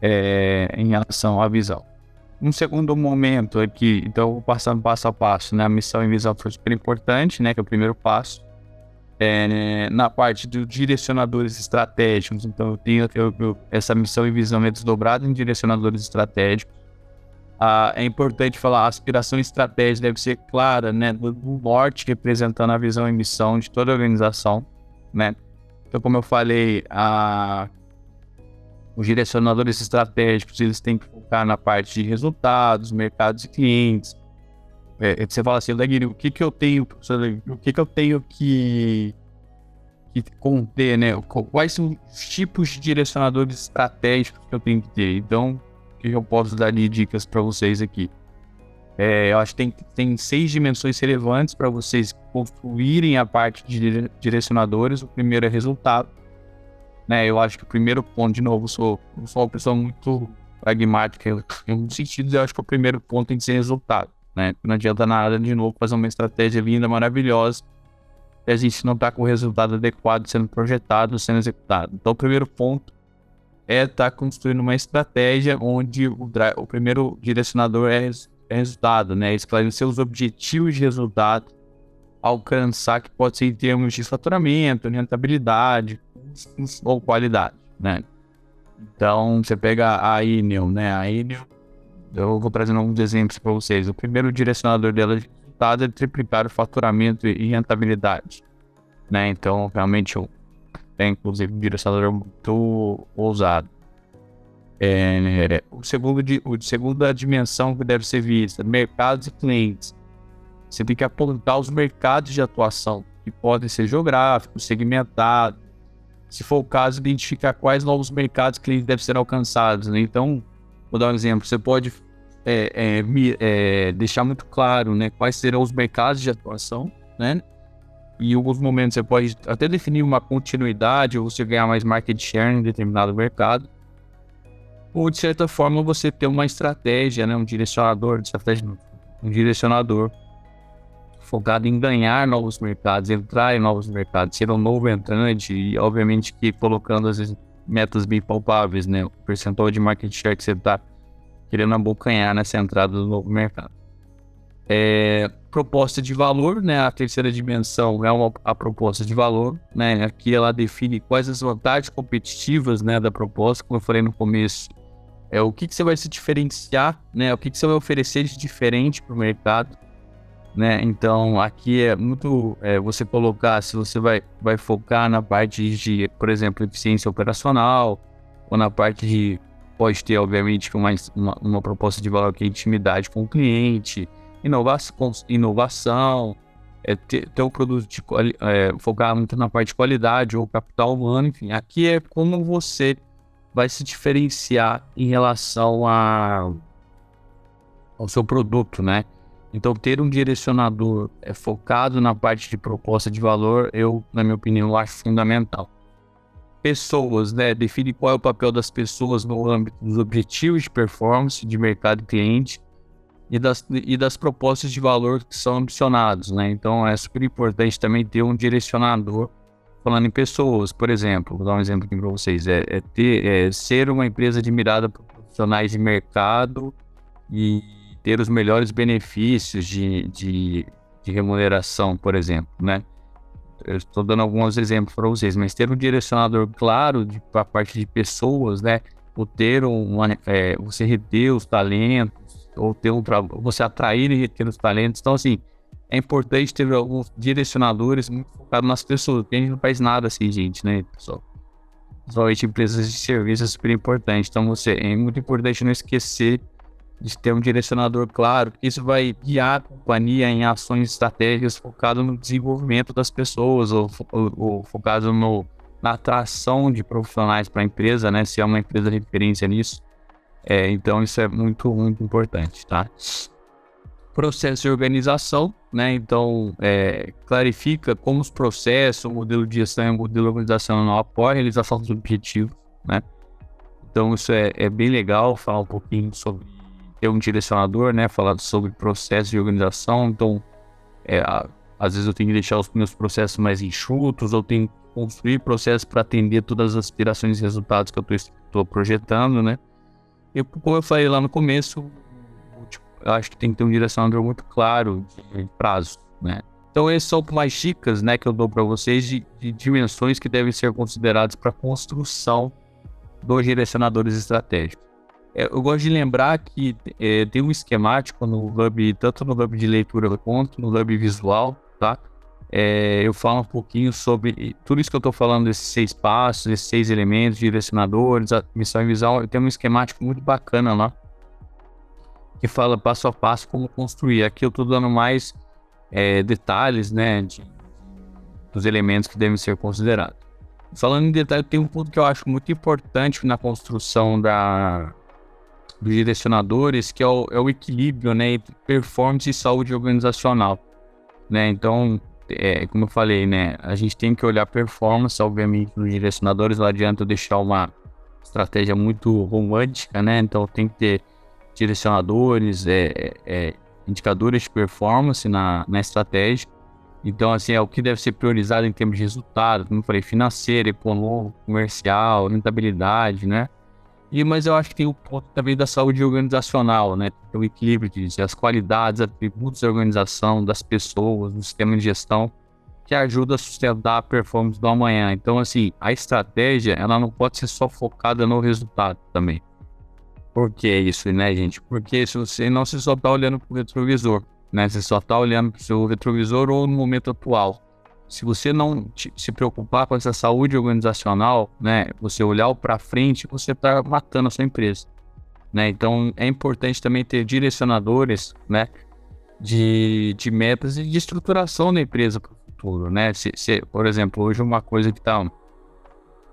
é, 0.00 0.72
em 0.76 0.88
relação 0.88 1.40
à 1.40 1.48
visão. 1.48 1.84
Um 2.40 2.52
segundo 2.52 2.94
momento 2.96 3.58
aqui 3.58 4.02
então 4.06 4.42
passando 4.46 4.80
passo 4.80 5.08
a 5.08 5.12
passo 5.12 5.56
né 5.56 5.64
a 5.64 5.68
missão 5.68 6.02
e 6.04 6.08
visão 6.08 6.34
foi 6.38 6.50
super 6.50 6.72
importante 6.72 7.42
né 7.42 7.52
que 7.52 7.60
é 7.60 7.62
o 7.62 7.64
primeiro 7.64 7.94
passo 7.94 8.46
é, 9.20 9.90
na 9.90 10.08
parte 10.08 10.46
dos 10.46 10.66
direcionadores 10.66 11.58
estratégicos. 11.58 12.44
Então 12.44 12.70
eu 12.70 12.76
tenho 12.76 13.08
eu, 13.14 13.34
eu, 13.38 13.58
essa 13.70 13.94
missão 13.94 14.26
e 14.26 14.30
visão 14.30 14.64
é 14.64 14.70
desdobrada 14.70 15.26
em 15.26 15.32
direcionadores 15.32 16.02
estratégicos. 16.02 16.72
Ah, 17.60 17.92
é 17.96 18.04
importante 18.04 18.56
falar, 18.56 18.82
a 18.82 18.86
aspiração 18.86 19.36
estratégica 19.36 20.06
deve 20.06 20.20
ser 20.20 20.36
clara, 20.48 20.92
né, 20.92 21.12
do, 21.12 21.32
norte 21.60 22.06
representando 22.06 22.70
a 22.70 22.78
visão 22.78 23.08
e 23.08 23.12
missão 23.12 23.58
de 23.58 23.68
toda 23.68 23.90
a 23.90 23.94
organização, 23.94 24.64
né. 25.12 25.34
Então, 25.88 26.00
como 26.00 26.18
eu 26.18 26.22
falei, 26.22 26.84
a, 26.90 27.68
os 28.94 29.06
direcionadores 29.06 29.80
estratégicos 29.80 30.60
eles 30.60 30.80
têm 30.80 30.98
que 30.98 31.06
focar 31.06 31.46
na 31.46 31.56
parte 31.56 32.02
de 32.02 32.08
resultados, 32.08 32.92
mercados 32.92 33.44
e 33.44 33.48
clientes. 33.48 34.16
É, 35.00 35.24
você 35.26 35.42
fala 35.42 35.58
assim, 35.58 35.72
Leguini, 35.72 36.06
o 36.06 36.14
que 36.14 36.30
que 36.30 36.42
eu 36.42 36.50
tenho, 36.50 36.82
o 37.48 37.56
que 37.56 37.72
que 37.72 37.80
eu 37.80 37.86
tenho 37.86 38.20
que, 38.20 39.14
que 40.12 40.22
conter, 40.38 40.98
né? 40.98 41.12
Quais 41.50 41.72
são 41.72 41.96
os 42.10 42.28
tipos 42.28 42.70
de 42.70 42.80
direcionadores 42.80 43.62
estratégicos 43.62 44.44
que 44.46 44.54
eu 44.54 44.60
tenho 44.60 44.82
que 44.82 44.90
ter? 44.90 45.16
Então, 45.16 45.60
que 45.98 46.08
eu 46.08 46.22
posso 46.22 46.54
dar 46.56 46.72
de 46.72 46.88
dicas 46.88 47.24
para 47.24 47.40
vocês 47.40 47.80
aqui. 47.80 48.10
É, 49.00 49.28
eu 49.32 49.38
acho 49.38 49.54
que 49.54 49.58
tem, 49.58 49.70
tem 49.94 50.16
seis 50.16 50.50
dimensões 50.50 50.98
relevantes 50.98 51.54
para 51.54 51.70
vocês 51.70 52.12
construírem 52.32 53.16
a 53.16 53.24
parte 53.24 53.64
de 53.64 54.10
direcionadores. 54.18 55.02
O 55.02 55.06
primeiro 55.06 55.46
é 55.46 55.48
resultado. 55.48 56.08
Né? 57.06 57.24
Eu 57.24 57.38
acho 57.38 57.56
que 57.56 57.62
o 57.62 57.66
primeiro 57.66 58.02
ponto, 58.02 58.34
de 58.34 58.42
novo, 58.42 58.64
eu 58.64 58.68
sou, 58.68 59.00
eu 59.16 59.26
sou 59.28 59.42
uma 59.42 59.48
pessoa 59.48 59.76
muito 59.76 60.28
pragmática 60.60 61.44
em 61.68 61.76
muitos 61.76 61.94
sentidos. 61.94 62.34
Eu 62.34 62.42
acho 62.42 62.52
que 62.52 62.60
o 62.60 62.64
primeiro 62.64 63.00
ponto 63.00 63.28
tem 63.28 63.38
que 63.38 63.44
ser 63.44 63.52
resultado. 63.52 64.10
Né? 64.34 64.52
Não 64.64 64.74
adianta 64.74 65.06
nada, 65.06 65.38
de 65.38 65.54
novo, 65.54 65.76
fazer 65.78 65.94
uma 65.94 66.08
estratégia 66.08 66.60
linda, 66.60 66.88
maravilhosa, 66.88 67.62
se 68.44 68.52
a 68.52 68.56
gente 68.56 68.84
não 68.84 68.94
está 68.94 69.12
com 69.12 69.22
o 69.22 69.26
resultado 69.26 69.76
adequado 69.76 70.26
sendo 70.26 70.48
projetado, 70.48 71.18
sendo 71.20 71.38
executado. 71.38 71.92
Então, 71.94 72.12
o 72.12 72.16
primeiro 72.16 72.48
ponto 72.48 72.92
é 73.66 73.84
estar 73.84 74.10
tá 74.10 74.16
construindo 74.16 74.60
uma 74.60 74.74
estratégia 74.74 75.56
onde 75.60 76.08
o, 76.08 76.30
o 76.56 76.66
primeiro 76.66 77.16
direcionador 77.22 77.90
é, 77.90 78.10
resultado, 78.50 79.14
né? 79.14 79.34
Esclarecer 79.34 79.86
os 79.86 79.98
objetivos 79.98 80.74
de 80.74 80.80
resultado, 80.80 81.46
alcançar 82.22 83.00
que 83.00 83.10
pode 83.10 83.36
ser 83.36 83.46
em 83.46 83.54
termos 83.54 83.94
de 83.94 84.02
faturamento, 84.04 84.88
rentabilidade 84.88 86.00
ou 86.84 87.00
qualidade, 87.00 87.54
né? 87.78 88.02
Então, 88.94 89.42
você 89.42 89.56
pega 89.56 89.98
a 90.14 90.22
Inel, 90.22 90.68
né? 90.68 90.94
A 90.94 91.10
Inel, 91.10 91.46
eu 92.14 92.38
vou 92.38 92.50
trazendo 92.50 92.78
alguns 92.78 92.98
exemplos 92.98 93.38
para 93.38 93.52
vocês. 93.52 93.88
O 93.88 93.94
primeiro 93.94 94.32
direcionador 94.32 94.92
dela 94.92 95.18
de 95.18 95.28
resultado 95.28 95.84
é 95.84 95.88
triplicar 95.88 96.46
o 96.46 96.50
faturamento 96.50 97.26
e 97.26 97.48
rentabilidade, 97.48 98.42
né? 99.10 99.28
Então, 99.28 99.70
realmente, 99.74 100.18
é 100.98 101.08
inclusive 101.08 101.52
um 101.52 101.58
direcionador 101.58 102.12
muito 102.12 103.06
ousado. 103.16 103.68
É, 104.80 105.62
o 105.70 105.82
segundo, 105.82 106.22
o 106.44 106.62
segunda 106.62 107.12
dimensão 107.12 107.74
que 107.74 107.84
deve 107.84 108.06
ser 108.06 108.20
vista, 108.20 108.62
mercados 108.62 109.26
e 109.26 109.30
clientes. 109.30 109.94
Você 110.70 110.84
tem 110.84 110.94
que 110.94 111.02
apontar 111.02 111.58
os 111.58 111.70
mercados 111.70 112.32
de 112.32 112.40
atuação, 112.40 113.04
que 113.24 113.30
podem 113.30 113.68
ser 113.68 113.86
geográficos, 113.86 114.64
segmentados. 114.64 115.60
Se 116.28 116.44
for 116.44 116.58
o 116.58 116.64
caso, 116.64 117.00
identificar 117.00 117.54
quais 117.54 117.82
novos 117.82 118.10
mercados 118.10 118.58
clientes 118.58 118.86
devem 118.86 119.02
ser 119.02 119.16
alcançados. 119.16 119.88
Né? 119.88 120.00
Então, 120.00 120.42
vou 120.90 121.00
dar 121.00 121.10
um 121.10 121.14
exemplo. 121.14 121.46
Você 121.46 121.58
pode 121.58 121.92
é, 122.44 122.70
é, 122.74 123.04
é, 123.40 123.92
deixar 123.92 124.24
muito 124.24 124.44
claro 124.46 124.94
né, 124.94 125.10
quais 125.10 125.36
serão 125.36 125.62
os 125.62 125.72
mercados 125.72 126.20
de 126.20 126.30
atuação, 126.30 126.92
né? 127.18 127.42
em 128.20 128.34
alguns 128.34 128.58
momentos 128.58 128.94
você 128.94 129.02
pode 129.02 129.36
até 129.46 129.68
definir 129.68 130.02
uma 130.02 130.20
continuidade 130.20 131.18
ou 131.18 131.30
você 131.30 131.44
ganhar 131.44 131.66
mais 131.66 131.84
market 131.84 132.20
share 132.20 132.54
em 132.54 132.62
determinado 132.62 133.14
mercado. 133.14 133.68
Ou 134.92 135.10
de 135.10 135.18
certa 135.18 135.46
forma 135.46 135.82
você 135.82 136.10
ter 136.10 136.26
uma 136.26 136.46
estratégia, 136.46 137.26
né, 137.26 137.36
um 137.36 137.44
direcionador, 137.44 138.20
estratégia, 138.20 138.66
um 139.22 139.30
direcionador 139.30 140.10
focado 141.20 141.68
em 141.68 141.78
ganhar 141.78 142.26
novos 142.26 142.58
mercados, 142.58 143.10
entrar 143.10 143.54
em 143.54 143.58
novos 143.58 143.86
mercados, 143.88 144.36
ser 144.36 144.50
um 144.50 144.56
novo 144.56 144.88
entrante 144.88 145.52
e 145.54 145.78
obviamente 145.78 146.32
que 146.32 146.52
colocando 146.52 147.06
as 147.06 147.36
metas 147.66 148.06
bem 148.06 148.20
palpáveis, 148.20 148.86
né, 148.86 149.04
o 149.04 149.10
percentual 149.10 149.70
de 149.70 149.78
market 149.78 150.10
share 150.10 150.34
que 150.34 150.42
você 150.42 150.52
está 150.52 150.80
querendo 151.50 151.74
abocanhar 151.74 152.34
nessa 152.34 152.58
entrada 152.58 152.94
do 152.94 153.06
novo 153.06 153.28
mercado. 153.28 153.70
É, 154.70 155.30
proposta 155.50 156.02
de 156.02 156.12
valor, 156.12 156.62
né? 156.62 156.80
A 156.80 156.90
terceira 156.90 157.32
dimensão 157.32 158.04
é 158.04 158.12
uma, 158.12 158.30
a 158.44 158.54
proposta 158.54 159.04
de 159.04 159.14
valor, 159.14 159.58
né? 159.74 160.04
Aqui 160.04 160.34
ela 160.34 160.52
define 160.52 161.00
quais 161.00 161.28
as 161.28 161.40
vantagens 161.40 161.88
competitivas, 161.88 162.82
né, 162.82 163.00
da 163.00 163.10
proposta, 163.10 163.64
como 163.64 163.78
eu 163.78 163.80
falei 163.80 164.02
no 164.02 164.12
começo. 164.12 164.68
É 165.30 165.42
o 165.42 165.52
que, 165.52 165.68
que 165.68 165.74
você 165.74 165.84
vai 165.84 165.96
se 165.96 166.08
diferenciar, 166.08 167.00
né? 167.12 167.32
O 167.34 167.38
que, 167.38 167.50
que 167.50 167.58
você 167.58 167.66
vai 167.66 167.76
oferecer 167.76 168.24
de 168.24 168.38
diferente 168.38 169.02
para 169.02 169.14
o 169.14 169.18
mercado, 169.18 169.76
né? 170.56 170.80
Então 170.82 171.40
aqui 171.40 171.82
é 171.82 171.94
muito 171.94 172.56
é, 172.62 172.78
você 172.78 173.04
colocar 173.04 173.62
se 173.62 173.76
você 173.76 174.00
vai 174.00 174.22
vai 174.40 174.56
focar 174.56 175.08
na 175.08 175.22
parte 175.22 175.76
de, 175.76 176.08
por 176.18 176.28
exemplo, 176.30 176.64
eficiência 176.64 177.10
operacional 177.10 178.00
ou 178.50 178.56
na 178.56 178.70
parte 178.70 179.06
de 179.06 179.40
pode 179.76 180.02
ter 180.02 180.18
obviamente 180.18 180.74
uma, 180.74 180.90
uma, 181.14 181.38
uma 181.40 181.62
proposta 181.62 182.00
de 182.00 182.08
valor 182.08 182.32
que 182.32 182.42
é 182.42 182.46
intimidade 182.46 183.10
com 183.10 183.22
o 183.22 183.28
cliente 183.28 184.08
inovação, 184.42 185.12
inovação 185.28 186.36
é, 186.84 186.96
ter, 186.96 187.28
ter 187.28 187.42
um 187.42 187.50
produto 187.50 187.86
de, 187.86 188.02
é, 188.40 188.72
focar 188.78 189.14
muito 189.14 189.36
na 189.36 189.48
parte 189.48 189.68
de 189.68 189.74
qualidade 189.74 190.36
ou 190.36 190.46
capital 190.46 190.94
humano, 190.94 191.28
enfim. 191.28 191.52
Aqui 191.52 191.86
é 191.86 192.00
como 192.00 192.42
você 192.44 192.96
vai 193.58 193.68
se 193.68 193.82
diferenciar 193.82 194.88
em 194.96 195.08
relação 195.08 195.84
a, 195.84 196.52
ao 197.98 198.06
seu 198.06 198.22
produto, 198.22 198.84
né? 198.84 199.04
Então, 199.52 199.74
ter 199.74 200.00
um 200.00 200.08
direcionador 200.08 201.10
é, 201.20 201.34
focado 201.34 202.00
na 202.00 202.14
parte 202.14 202.48
de 202.48 202.56
proposta 202.56 203.10
de 203.10 203.20
valor, 203.20 203.68
eu, 203.72 204.04
na 204.12 204.22
minha 204.22 204.36
opinião, 204.36 204.76
acho 204.76 205.02
fundamental. 205.02 205.68
Pessoas, 206.62 207.32
né? 207.32 207.52
Define 207.52 207.92
qual 207.92 208.12
é 208.12 208.14
o 208.14 208.20
papel 208.20 208.52
das 208.52 208.70
pessoas 208.70 209.24
no 209.24 209.50
âmbito 209.50 209.76
dos 209.82 209.98
objetivos 209.98 210.62
de 210.62 210.70
performance 210.70 211.44
de 211.44 211.58
mercado 211.58 212.02
e 212.02 212.06
cliente 212.06 212.62
e 213.28 213.40
das, 213.40 213.66
e 213.68 213.96
das 213.96 214.16
propostas 214.16 214.70
de 214.70 214.78
valor 214.78 215.24
que 215.24 215.34
são 215.34 215.56
ambicionados, 215.56 216.30
né? 216.30 216.48
Então 216.48 216.86
é 216.86 216.96
super 216.96 217.24
importante 217.24 217.80
também 217.80 218.06
ter 218.06 218.22
um 218.22 218.36
direcionador 218.36 219.28
falando 219.88 220.04
em 220.04 220.10
pessoas, 220.10 220.70
por 220.70 220.90
exemplo, 220.90 221.34
vou 221.34 221.46
dar 221.46 221.54
um 221.54 221.60
exemplo 221.60 221.86
aqui 221.86 221.96
para 221.96 222.08
vocês, 222.10 222.46
é, 222.46 222.62
é, 222.66 222.80
ter, 222.80 223.24
é 223.24 223.50
ser 223.50 223.88
uma 223.88 224.04
empresa 224.04 224.38
admirada 224.38 224.86
por 224.86 225.02
profissionais 225.02 225.70
de 225.70 225.78
mercado 225.78 226.74
e 227.32 227.62
ter 228.02 228.20
os 228.20 228.28
melhores 228.28 228.70
benefícios 228.70 229.64
de, 229.64 230.06
de, 230.08 230.66
de 231.02 231.10
remuneração, 231.10 231.96
por 231.96 232.14
exemplo, 232.14 232.50
né? 232.60 232.84
Eu 233.64 233.78
estou 233.78 234.04
dando 234.04 234.20
alguns 234.20 234.58
exemplos 234.58 234.94
para 234.94 235.08
vocês, 235.08 235.34
mas 235.36 235.54
ter 235.54 235.70
um 235.70 235.76
direcionador 235.76 236.46
claro 236.48 237.06
para 237.32 237.40
a 237.40 237.44
parte 237.44 237.78
de 237.78 237.86
pessoas, 237.86 238.60
né? 238.60 238.82
Ou 239.16 239.24
ter 239.24 239.64
um, 239.64 240.04
é, 240.26 240.54
você 240.58 240.84
reter 240.84 241.32
os 241.32 241.46
talentos, 241.46 242.48
ou 242.54 242.74
ter 242.74 242.90
um 242.90 243.02
você 243.40 243.62
atrair 243.62 244.10
e 244.10 244.16
reter 244.16 244.46
os 244.46 244.56
talentos. 244.58 245.00
Então, 245.00 245.14
assim, 245.14 245.38
é 245.90 245.96
importante 245.96 246.52
ter 246.52 246.70
alguns 246.72 247.12
direcionadores 247.16 248.10
muito 248.10 248.30
focados 248.36 248.68
nas 248.68 248.82
pessoas, 248.82 249.22
porque 249.22 249.36
a 249.36 249.38
gente 249.40 249.50
não 249.50 249.58
faz 249.58 249.80
nada 249.80 250.06
assim, 250.06 250.30
gente, 250.30 250.64
né, 250.64 250.82
pessoal? 250.82 251.22
Principalmente 252.04 252.46
empresas 252.46 252.90
de 252.90 252.98
serviço 252.98 253.44
é 253.44 253.46
super 253.46 253.70
importante. 253.70 254.28
Então, 254.30 254.46
você 254.46 254.72
é 254.72 254.96
muito 254.96 255.18
importante 255.18 255.64
não 255.64 255.70
esquecer 255.70 256.40
de 257.00 257.16
ter 257.16 257.32
um 257.32 257.40
direcionador 257.40 258.08
claro, 258.08 258.52
isso 258.62 258.82
vai 258.82 259.14
guiar 259.22 259.58
a 259.58 259.60
companhia 259.60 260.28
em 260.28 260.44
ações 260.44 260.90
estratégicas 260.90 261.56
focadas 261.56 262.04
no 262.04 262.16
desenvolvimento 262.16 262.92
das 262.92 263.08
pessoas 263.10 263.70
ou, 263.70 263.88
ou, 264.10 264.32
ou 264.36 264.64
focado 264.64 265.12
no, 265.12 265.46
na 265.80 265.92
atração 265.92 266.72
de 266.72 266.82
profissionais 266.82 267.48
para 267.48 267.62
a 267.62 267.64
empresa, 267.64 268.10
né? 268.10 268.24
Se 268.24 268.40
é 268.40 268.44
uma 268.44 268.58
empresa 268.58 268.90
de 268.90 268.98
referência 268.98 269.46
nisso. 269.46 269.80
É, 270.44 270.68
então, 270.70 271.02
isso 271.02 271.20
é 271.20 271.28
muito, 271.28 271.72
muito 271.72 272.02
importante, 272.02 272.66
tá? 272.66 272.88
Processo 274.18 274.62
de 274.62 274.68
organização, 274.68 275.54
né? 275.72 275.94
Então, 275.94 276.52
é, 276.58 277.12
clarifica 277.24 277.94
como 277.94 278.20
os 278.20 278.28
processos, 278.28 279.04
o 279.04 279.10
modelo 279.10 279.46
de 279.46 279.58
gestão 279.58 279.84
e 279.84 279.90
o 279.90 279.94
modelo 279.94 280.26
organizacional 280.26 280.98
apoiam 280.98 281.30
a 281.30 281.34
realização 281.34 281.78
dos 281.78 281.88
objetivos, 281.88 282.52
né? 282.84 283.00
Então, 283.88 284.12
isso 284.14 284.32
é, 284.32 284.50
é 284.56 284.68
bem 284.68 284.88
legal 284.88 285.36
falar 285.36 285.60
um 285.60 285.64
pouquinho 285.64 286.12
sobre 286.12 286.44
ter 287.00 287.06
um 287.06 287.16
direcionador, 287.16 287.94
né? 287.94 288.08
Falar 288.08 288.36
sobre 288.40 288.72
processo 288.72 289.30
de 289.30 289.38
organização. 289.38 290.08
Então, 290.08 290.42
é, 291.04 291.22
às 291.78 291.92
vezes 291.94 292.08
eu 292.08 292.12
tenho 292.12 292.30
que 292.30 292.34
deixar 292.34 292.58
os 292.58 292.68
meus 292.74 292.92
processos 292.92 293.38
mais 293.38 293.62
enxutos, 293.62 294.32
ou 294.32 294.42
tenho 294.42 294.66
que 294.66 294.74
construir 294.94 295.38
processos 295.38 295.84
para 295.84 296.00
atender 296.00 296.42
todas 296.42 296.72
as 296.72 296.86
aspirações 296.86 297.38
e 297.38 297.42
resultados 297.42 297.92
que 297.92 297.98
eu 298.00 298.04
estou 298.16 298.66
projetando, 298.66 299.44
né? 299.44 299.60
E 300.34 300.42
como 300.42 300.74
eu 300.74 300.82
falei 300.82 301.08
lá 301.08 301.20
no 301.20 301.28
começo, 301.28 301.88
eu 303.08 303.14
acho 303.14 303.30
que 303.30 303.36
tem 303.36 303.50
que 303.50 303.56
ter 303.56 303.64
um 303.64 303.70
direcionador 303.70 304.22
muito 304.22 304.44
claro 304.44 305.04
de 305.34 305.48
prazo, 305.56 305.98
né? 306.20 306.40
Então, 306.70 306.90
esses 306.90 307.08
são 307.08 307.24
mais 307.32 307.52
dicas 307.54 308.02
né, 308.02 308.16
que 308.16 308.28
eu 308.28 308.32
dou 308.32 308.48
para 308.48 308.62
vocês 308.62 309.04
de, 309.04 309.26
de 309.40 309.50
dimensões 309.50 310.18
que 310.18 310.28
devem 310.28 310.52
ser 310.52 310.72
consideradas 310.72 311.34
para 311.34 311.50
a 311.50 311.52
construção 311.52 312.52
dos 313.22 313.44
direcionadores 313.44 314.14
estratégicos. 314.16 314.86
É, 315.34 315.44
eu 315.44 315.60
gosto 315.60 315.80
de 315.80 315.90
lembrar 315.90 316.38
que 316.38 316.76
é, 317.00 317.24
tem 317.26 317.42
um 317.42 317.50
esquemático 317.50 318.26
no 318.26 318.46
Hub, 318.46 318.94
tanto 318.94 319.24
no 319.24 319.32
Hub 319.32 319.56
de 319.56 319.66
leitura 319.66 320.16
quanto 320.18 320.60
no 320.60 320.68
Hub 320.68 320.96
visual, 320.96 321.56
tá? 321.80 321.98
É, 322.50 323.02
eu 323.02 323.12
falo 323.12 323.40
um 323.40 323.44
pouquinho 323.44 323.92
sobre 323.92 324.56
tudo 324.64 324.80
isso 324.80 324.88
que 324.90 324.96
eu 324.96 324.98
estou 324.98 325.12
falando, 325.12 325.44
desses 325.44 325.66
seis 325.66 325.92
passos, 325.92 326.46
esses 326.46 326.66
seis 326.66 326.90
elementos, 326.90 327.38
direcionadores, 327.38 328.30
missão 328.54 328.82
e 328.82 328.86
visão. 328.86 329.26
Tem 329.26 329.40
um 329.40 329.48
esquemático 329.48 330.02
muito 330.02 330.20
bacana 330.20 330.72
lá, 330.74 330.92
que 332.40 332.48
fala 332.48 332.78
passo 332.78 333.08
a 333.08 333.12
passo 333.12 333.48
como 333.48 333.68
construir. 333.68 334.24
Aqui 334.24 334.44
eu 334.44 334.48
estou 334.48 334.64
dando 334.64 334.88
mais 334.88 335.34
é, 335.90 336.22
detalhes, 336.22 336.92
né, 336.92 337.22
de, 337.22 337.42
dos 338.52 338.64
elementos 338.64 339.08
que 339.08 339.18
devem 339.18 339.36
ser 339.36 339.56
considerados. 339.56 340.16
Falando 340.74 341.06
em 341.06 341.12
detalhe, 341.12 341.42
tem 341.42 341.58
um 341.58 341.66
ponto 341.66 341.90
que 341.90 341.98
eu 341.98 342.04
acho 342.04 342.28
muito 342.28 342.52
importante 342.52 343.26
na 343.26 343.38
construção 343.38 344.20
da, 344.20 344.92
dos 345.80 345.92
direcionadores, 345.92 346.92
que 346.92 347.02
é 347.02 347.06
o, 347.06 347.26
é 347.30 347.40
o 347.40 347.48
equilíbrio 347.48 348.14
né, 348.14 348.32
entre 348.32 348.54
performance 348.66 349.30
e 349.30 349.32
saúde 349.32 349.74
organizacional. 349.74 350.58
Né? 351.30 351.48
Então, 351.48 352.00
é, 352.28 352.66
como 352.66 352.84
eu 352.84 352.88
falei, 352.88 353.26
né, 353.26 353.56
a 353.60 353.74
gente 353.74 353.96
tem 353.96 354.14
que 354.14 354.24
olhar 354.26 354.44
performance, 354.46 355.22
obviamente, 355.22 355.72
nos 355.74 355.90
direcionadores. 355.90 356.58
Não 356.58 356.66
adianta 356.66 357.04
deixar 357.04 357.38
uma 357.38 357.72
estratégia 358.22 358.76
muito 358.76 359.24
romântica, 359.24 360.02
né? 360.02 360.18
Então, 360.18 360.46
tem 360.46 360.68
que 360.68 360.74
ter 360.74 361.00
direcionadores, 361.58 362.66
é, 362.66 362.92
é, 362.96 363.14
é, 363.26 363.54
indicadores 363.86 364.42
de 364.42 364.50
performance 364.50 365.28
na, 365.28 365.64
na 365.68 365.80
estratégia. 365.80 366.48
Então, 367.04 367.32
assim, 367.32 367.52
é 367.52 367.60
o 367.60 367.66
que 367.66 367.80
deve 367.80 368.00
ser 368.00 368.12
priorizado 368.12 368.66
em 368.66 368.72
termos 368.72 368.96
de 368.96 369.02
resultado, 369.02 369.66
como 369.66 369.80
eu 369.80 369.84
falei, 369.84 370.02
financeiro, 370.02 370.68
econômico, 370.68 371.36
comercial, 371.46 372.26
rentabilidade, 372.28 373.26
né? 373.26 373.48
E, 374.10 374.24
mas 374.24 374.46
eu 374.46 374.54
acho 374.54 374.70
que 374.70 374.74
tem 374.74 374.86
o 374.86 374.94
ponto 374.94 375.26
também 375.34 375.56
da 375.56 375.66
saúde 375.66 376.02
organizacional, 376.02 376.96
né? 376.96 377.10
O 377.32 377.44
equilíbrio 377.44 377.90
de 377.90 378.22
as 378.22 378.34
qualidades, 378.34 379.00
atributos 379.00 379.60
da 379.60 379.68
organização, 379.68 380.44
das 380.44 380.62
pessoas, 380.62 381.32
do 381.32 381.42
sistema 381.42 381.76
de 381.76 381.84
gestão, 381.84 382.32
que 382.86 382.94
ajuda 382.94 383.34
a 383.34 383.38
sustentar 383.38 383.98
a 383.98 384.02
performance 384.02 384.58
do 384.58 384.66
amanhã. 384.66 385.12
Então, 385.12 385.38
assim, 385.38 385.72
a 385.78 385.92
estratégia, 385.92 386.72
ela 386.72 386.98
não 386.98 387.10
pode 387.10 387.36
ser 387.36 387.46
só 387.46 387.68
focada 387.68 388.26
no 388.26 388.40
resultado 388.40 388.98
também. 389.12 389.42
Por 390.38 390.52
que 390.52 390.68
isso, 390.68 391.10
né, 391.10 391.34
gente? 391.34 391.60
Porque 391.60 392.06
se 392.06 392.16
você 392.16 392.48
não 392.48 392.64
se 392.64 392.80
só 392.80 392.92
está 392.92 393.10
olhando 393.10 393.38
para 393.38 393.52
o 393.52 393.56
retrovisor, 393.56 394.22
né? 394.52 394.68
Você 394.68 394.80
só 394.80 394.98
está 394.98 395.18
olhando 395.18 395.50
para 395.50 395.60
o 395.60 395.62
seu 395.62 395.84
retrovisor 395.86 396.48
ou 396.50 396.66
no 396.66 396.76
momento 396.76 397.10
atual 397.10 397.68
se 398.08 398.24
você 398.24 398.52
não 398.52 398.84
te, 398.84 399.12
se 399.14 399.30
preocupar 399.30 399.86
com 399.86 399.94
essa 399.94 400.12
saúde 400.12 400.56
organizacional, 400.56 401.50
né, 401.60 401.88
você 402.00 402.24
olhar 402.24 402.52
para 402.54 402.78
frente, 402.78 403.26
você 403.30 403.52
está 403.52 403.82
matando 403.82 404.28
a 404.28 404.30
sua 404.30 404.44
empresa, 404.44 404.86
né? 405.52 405.68
Então 405.68 406.12
é 406.16 406.26
importante 406.26 406.80
também 406.80 407.04
ter 407.04 407.24
direcionadores, 407.24 408.34
né, 408.48 408.68
de, 409.38 410.14
de 410.16 410.30
metas 410.30 410.78
e 410.78 410.84
de 410.84 410.96
estruturação 410.96 411.72
da 411.72 411.80
empresa 411.80 412.18
para 412.18 412.32
o 412.32 412.36
futuro, 412.46 412.90
né? 412.90 413.12
Se, 413.12 413.30
se, 413.34 413.60
por 413.66 413.86
exemplo, 413.86 414.24
hoje 414.24 414.40
uma 414.40 414.62
coisa 414.62 414.90
que 414.90 414.98
está 414.98 415.22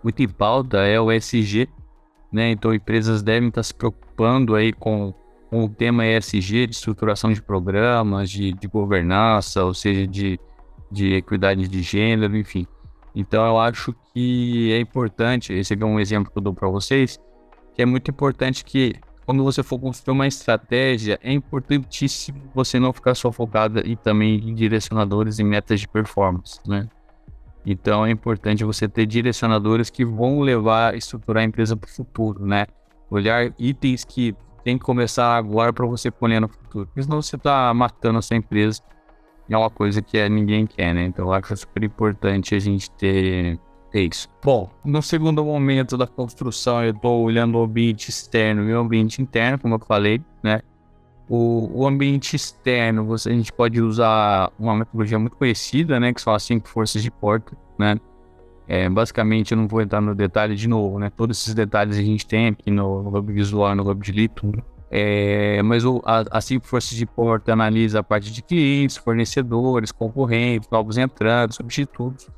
muito 0.02 0.24
em 0.24 0.30
pauta 0.30 0.78
é 0.78 1.00
o 1.00 1.12
SG, 1.12 1.68
né? 2.36 2.52
Então 2.52 2.74
empresas 2.74 3.24
devem 3.24 3.50
estar 3.50 3.64
se 3.64 3.74
preocupando 3.74 4.56
aí 4.56 4.72
com, 4.74 5.14
com 5.50 5.66
o 5.66 5.70
tema 5.70 6.06
ESG, 6.06 6.68
de 6.68 6.76
estruturação 6.76 7.32
de 7.34 7.42
programas, 7.42 8.30
de, 8.30 8.54
de 8.54 8.68
governança, 8.68 9.64
ou 9.64 9.74
seja, 9.74 10.06
de 10.06 10.40
de 10.92 11.14
equidade 11.14 11.68
de 11.68 11.82
gênero, 11.82 12.38
enfim. 12.38 12.68
Então 13.14 13.46
eu 13.46 13.60
acho 13.60 13.94
que 14.14 14.72
é 14.72 14.80
importante, 14.80 15.54
esse 15.54 15.74
é 15.74 15.86
um 15.86 16.00
exemplo 16.00 16.32
que 16.32 16.38
eu 16.38 16.44
dou 16.44 16.54
para 16.54 16.68
vocês, 16.68 17.20
que 17.74 17.82
é 17.82 17.86
muito 17.86 18.12
importante 18.12 18.64
que 18.64 18.96
quando 19.26 19.44
você 19.44 19.64
for 19.64 19.80
construir 19.80 20.14
uma 20.14 20.28
estratégia, 20.28 21.20
é 21.24 21.34
importantíssimo 21.34 22.42
você 22.54 22.80
não 22.80 22.94
ficar 22.94 23.16
só 23.16 23.32
focado 23.32 23.80
e 23.80 23.96
também 23.96 24.36
em 24.36 24.54
direcionadores 24.54 25.40
e 25.40 25.44
metas 25.44 25.80
de 25.80 25.88
performance, 25.88 26.60
né? 26.68 26.88
Então 27.66 28.06
é 28.06 28.12
importante 28.12 28.64
você 28.64 28.88
ter 28.88 29.06
direcionadores 29.06 29.90
que 29.90 30.06
vão 30.06 30.40
levar 30.42 30.96
estruturar 30.96 31.42
a 31.42 31.46
empresa 31.46 31.76
para 31.76 31.88
o 31.88 31.92
futuro, 31.92 32.46
né? 32.46 32.68
Olhar 33.10 33.54
itens 33.58 34.04
que 34.04 34.36
tem 34.64 34.78
que 34.78 34.84
começar 34.84 35.36
agora 35.36 35.72
para 35.72 35.86
você 35.86 36.10
colher 36.10 36.42
no 36.42 36.48
futuro, 36.48 36.88
porque 36.88 37.04
senão 37.04 37.22
você 37.22 37.36
está 37.36 37.74
matando 37.74 38.20
a 38.20 38.22
sua 38.22 38.38
empresa 38.38 38.82
é 39.54 39.58
uma 39.58 39.70
coisa 39.70 40.02
que 40.02 40.18
é, 40.18 40.28
ninguém 40.28 40.66
quer, 40.66 40.94
né? 40.94 41.06
Então 41.06 41.26
eu 41.26 41.34
acho 41.34 41.56
super 41.56 41.84
importante 41.84 42.56
a 42.56 42.60
gente 42.60 42.90
ter, 42.92 43.60
ter 43.92 44.10
isso. 44.10 44.28
Bom, 44.44 44.70
no 44.84 45.02
segundo 45.02 45.44
momento 45.46 45.98
da 45.98 46.08
construção, 46.08 46.84
eu 46.84 46.92
estou 46.92 47.24
olhando 47.24 47.58
o 47.58 47.64
ambiente 47.64 48.10
externo 48.10 48.68
e 48.68 48.74
o 48.74 48.80
ambiente 48.80 49.22
interno, 49.22 49.60
como 49.60 49.76
eu 49.76 49.80
falei, 49.80 50.22
né? 50.42 50.62
O, 51.28 51.82
o 51.82 51.88
ambiente 51.88 52.36
externo, 52.36 53.06
você, 53.06 53.30
a 53.30 53.34
gente 53.34 53.52
pode 53.52 53.82
usar 53.82 54.52
uma 54.60 54.76
metodologia 54.76 55.18
muito 55.18 55.36
conhecida, 55.36 56.00
né? 56.00 56.14
Que 56.14 56.22
são 56.22 56.34
as 56.34 56.44
cinco 56.44 56.68
forças 56.68 57.02
de 57.02 57.10
porta, 57.10 57.58
né? 57.80 58.00
É, 58.68 58.90
basicamente, 58.90 59.52
eu 59.52 59.58
não 59.58 59.68
vou 59.68 59.82
entrar 59.82 60.02
no 60.02 60.16
detalhe 60.16 60.56
de 60.56 60.68
novo, 60.68 61.00
né? 61.00 61.10
Todos 61.10 61.40
esses 61.40 61.54
detalhes 61.54 61.98
a 61.98 62.02
gente 62.02 62.26
tem 62.26 62.48
aqui 62.48 62.72
no, 62.72 63.04
no 63.04 63.18
Hub 63.18 63.32
Visual, 63.32 63.76
no 63.76 63.90
Hub 63.90 64.04
de 64.04 64.12
Lito, 64.12 64.48
né? 64.48 64.64
É, 64.90 65.62
mas 65.64 65.84
o, 65.84 66.02
a, 66.06 66.24
a 66.32 66.42
Cinco 66.42 66.66
Forças 66.68 66.96
de 66.96 67.06
Porta 67.06 67.54
analisa 67.54 68.00
a 68.00 68.04
parte 68.04 68.32
de 68.32 68.42
clientes, 68.42 68.98
fornecedores, 68.98 69.92
concorrentes, 69.92 70.70
novos 70.72 70.98
entrantes, 70.98 71.58
substitutos. 71.58 72.30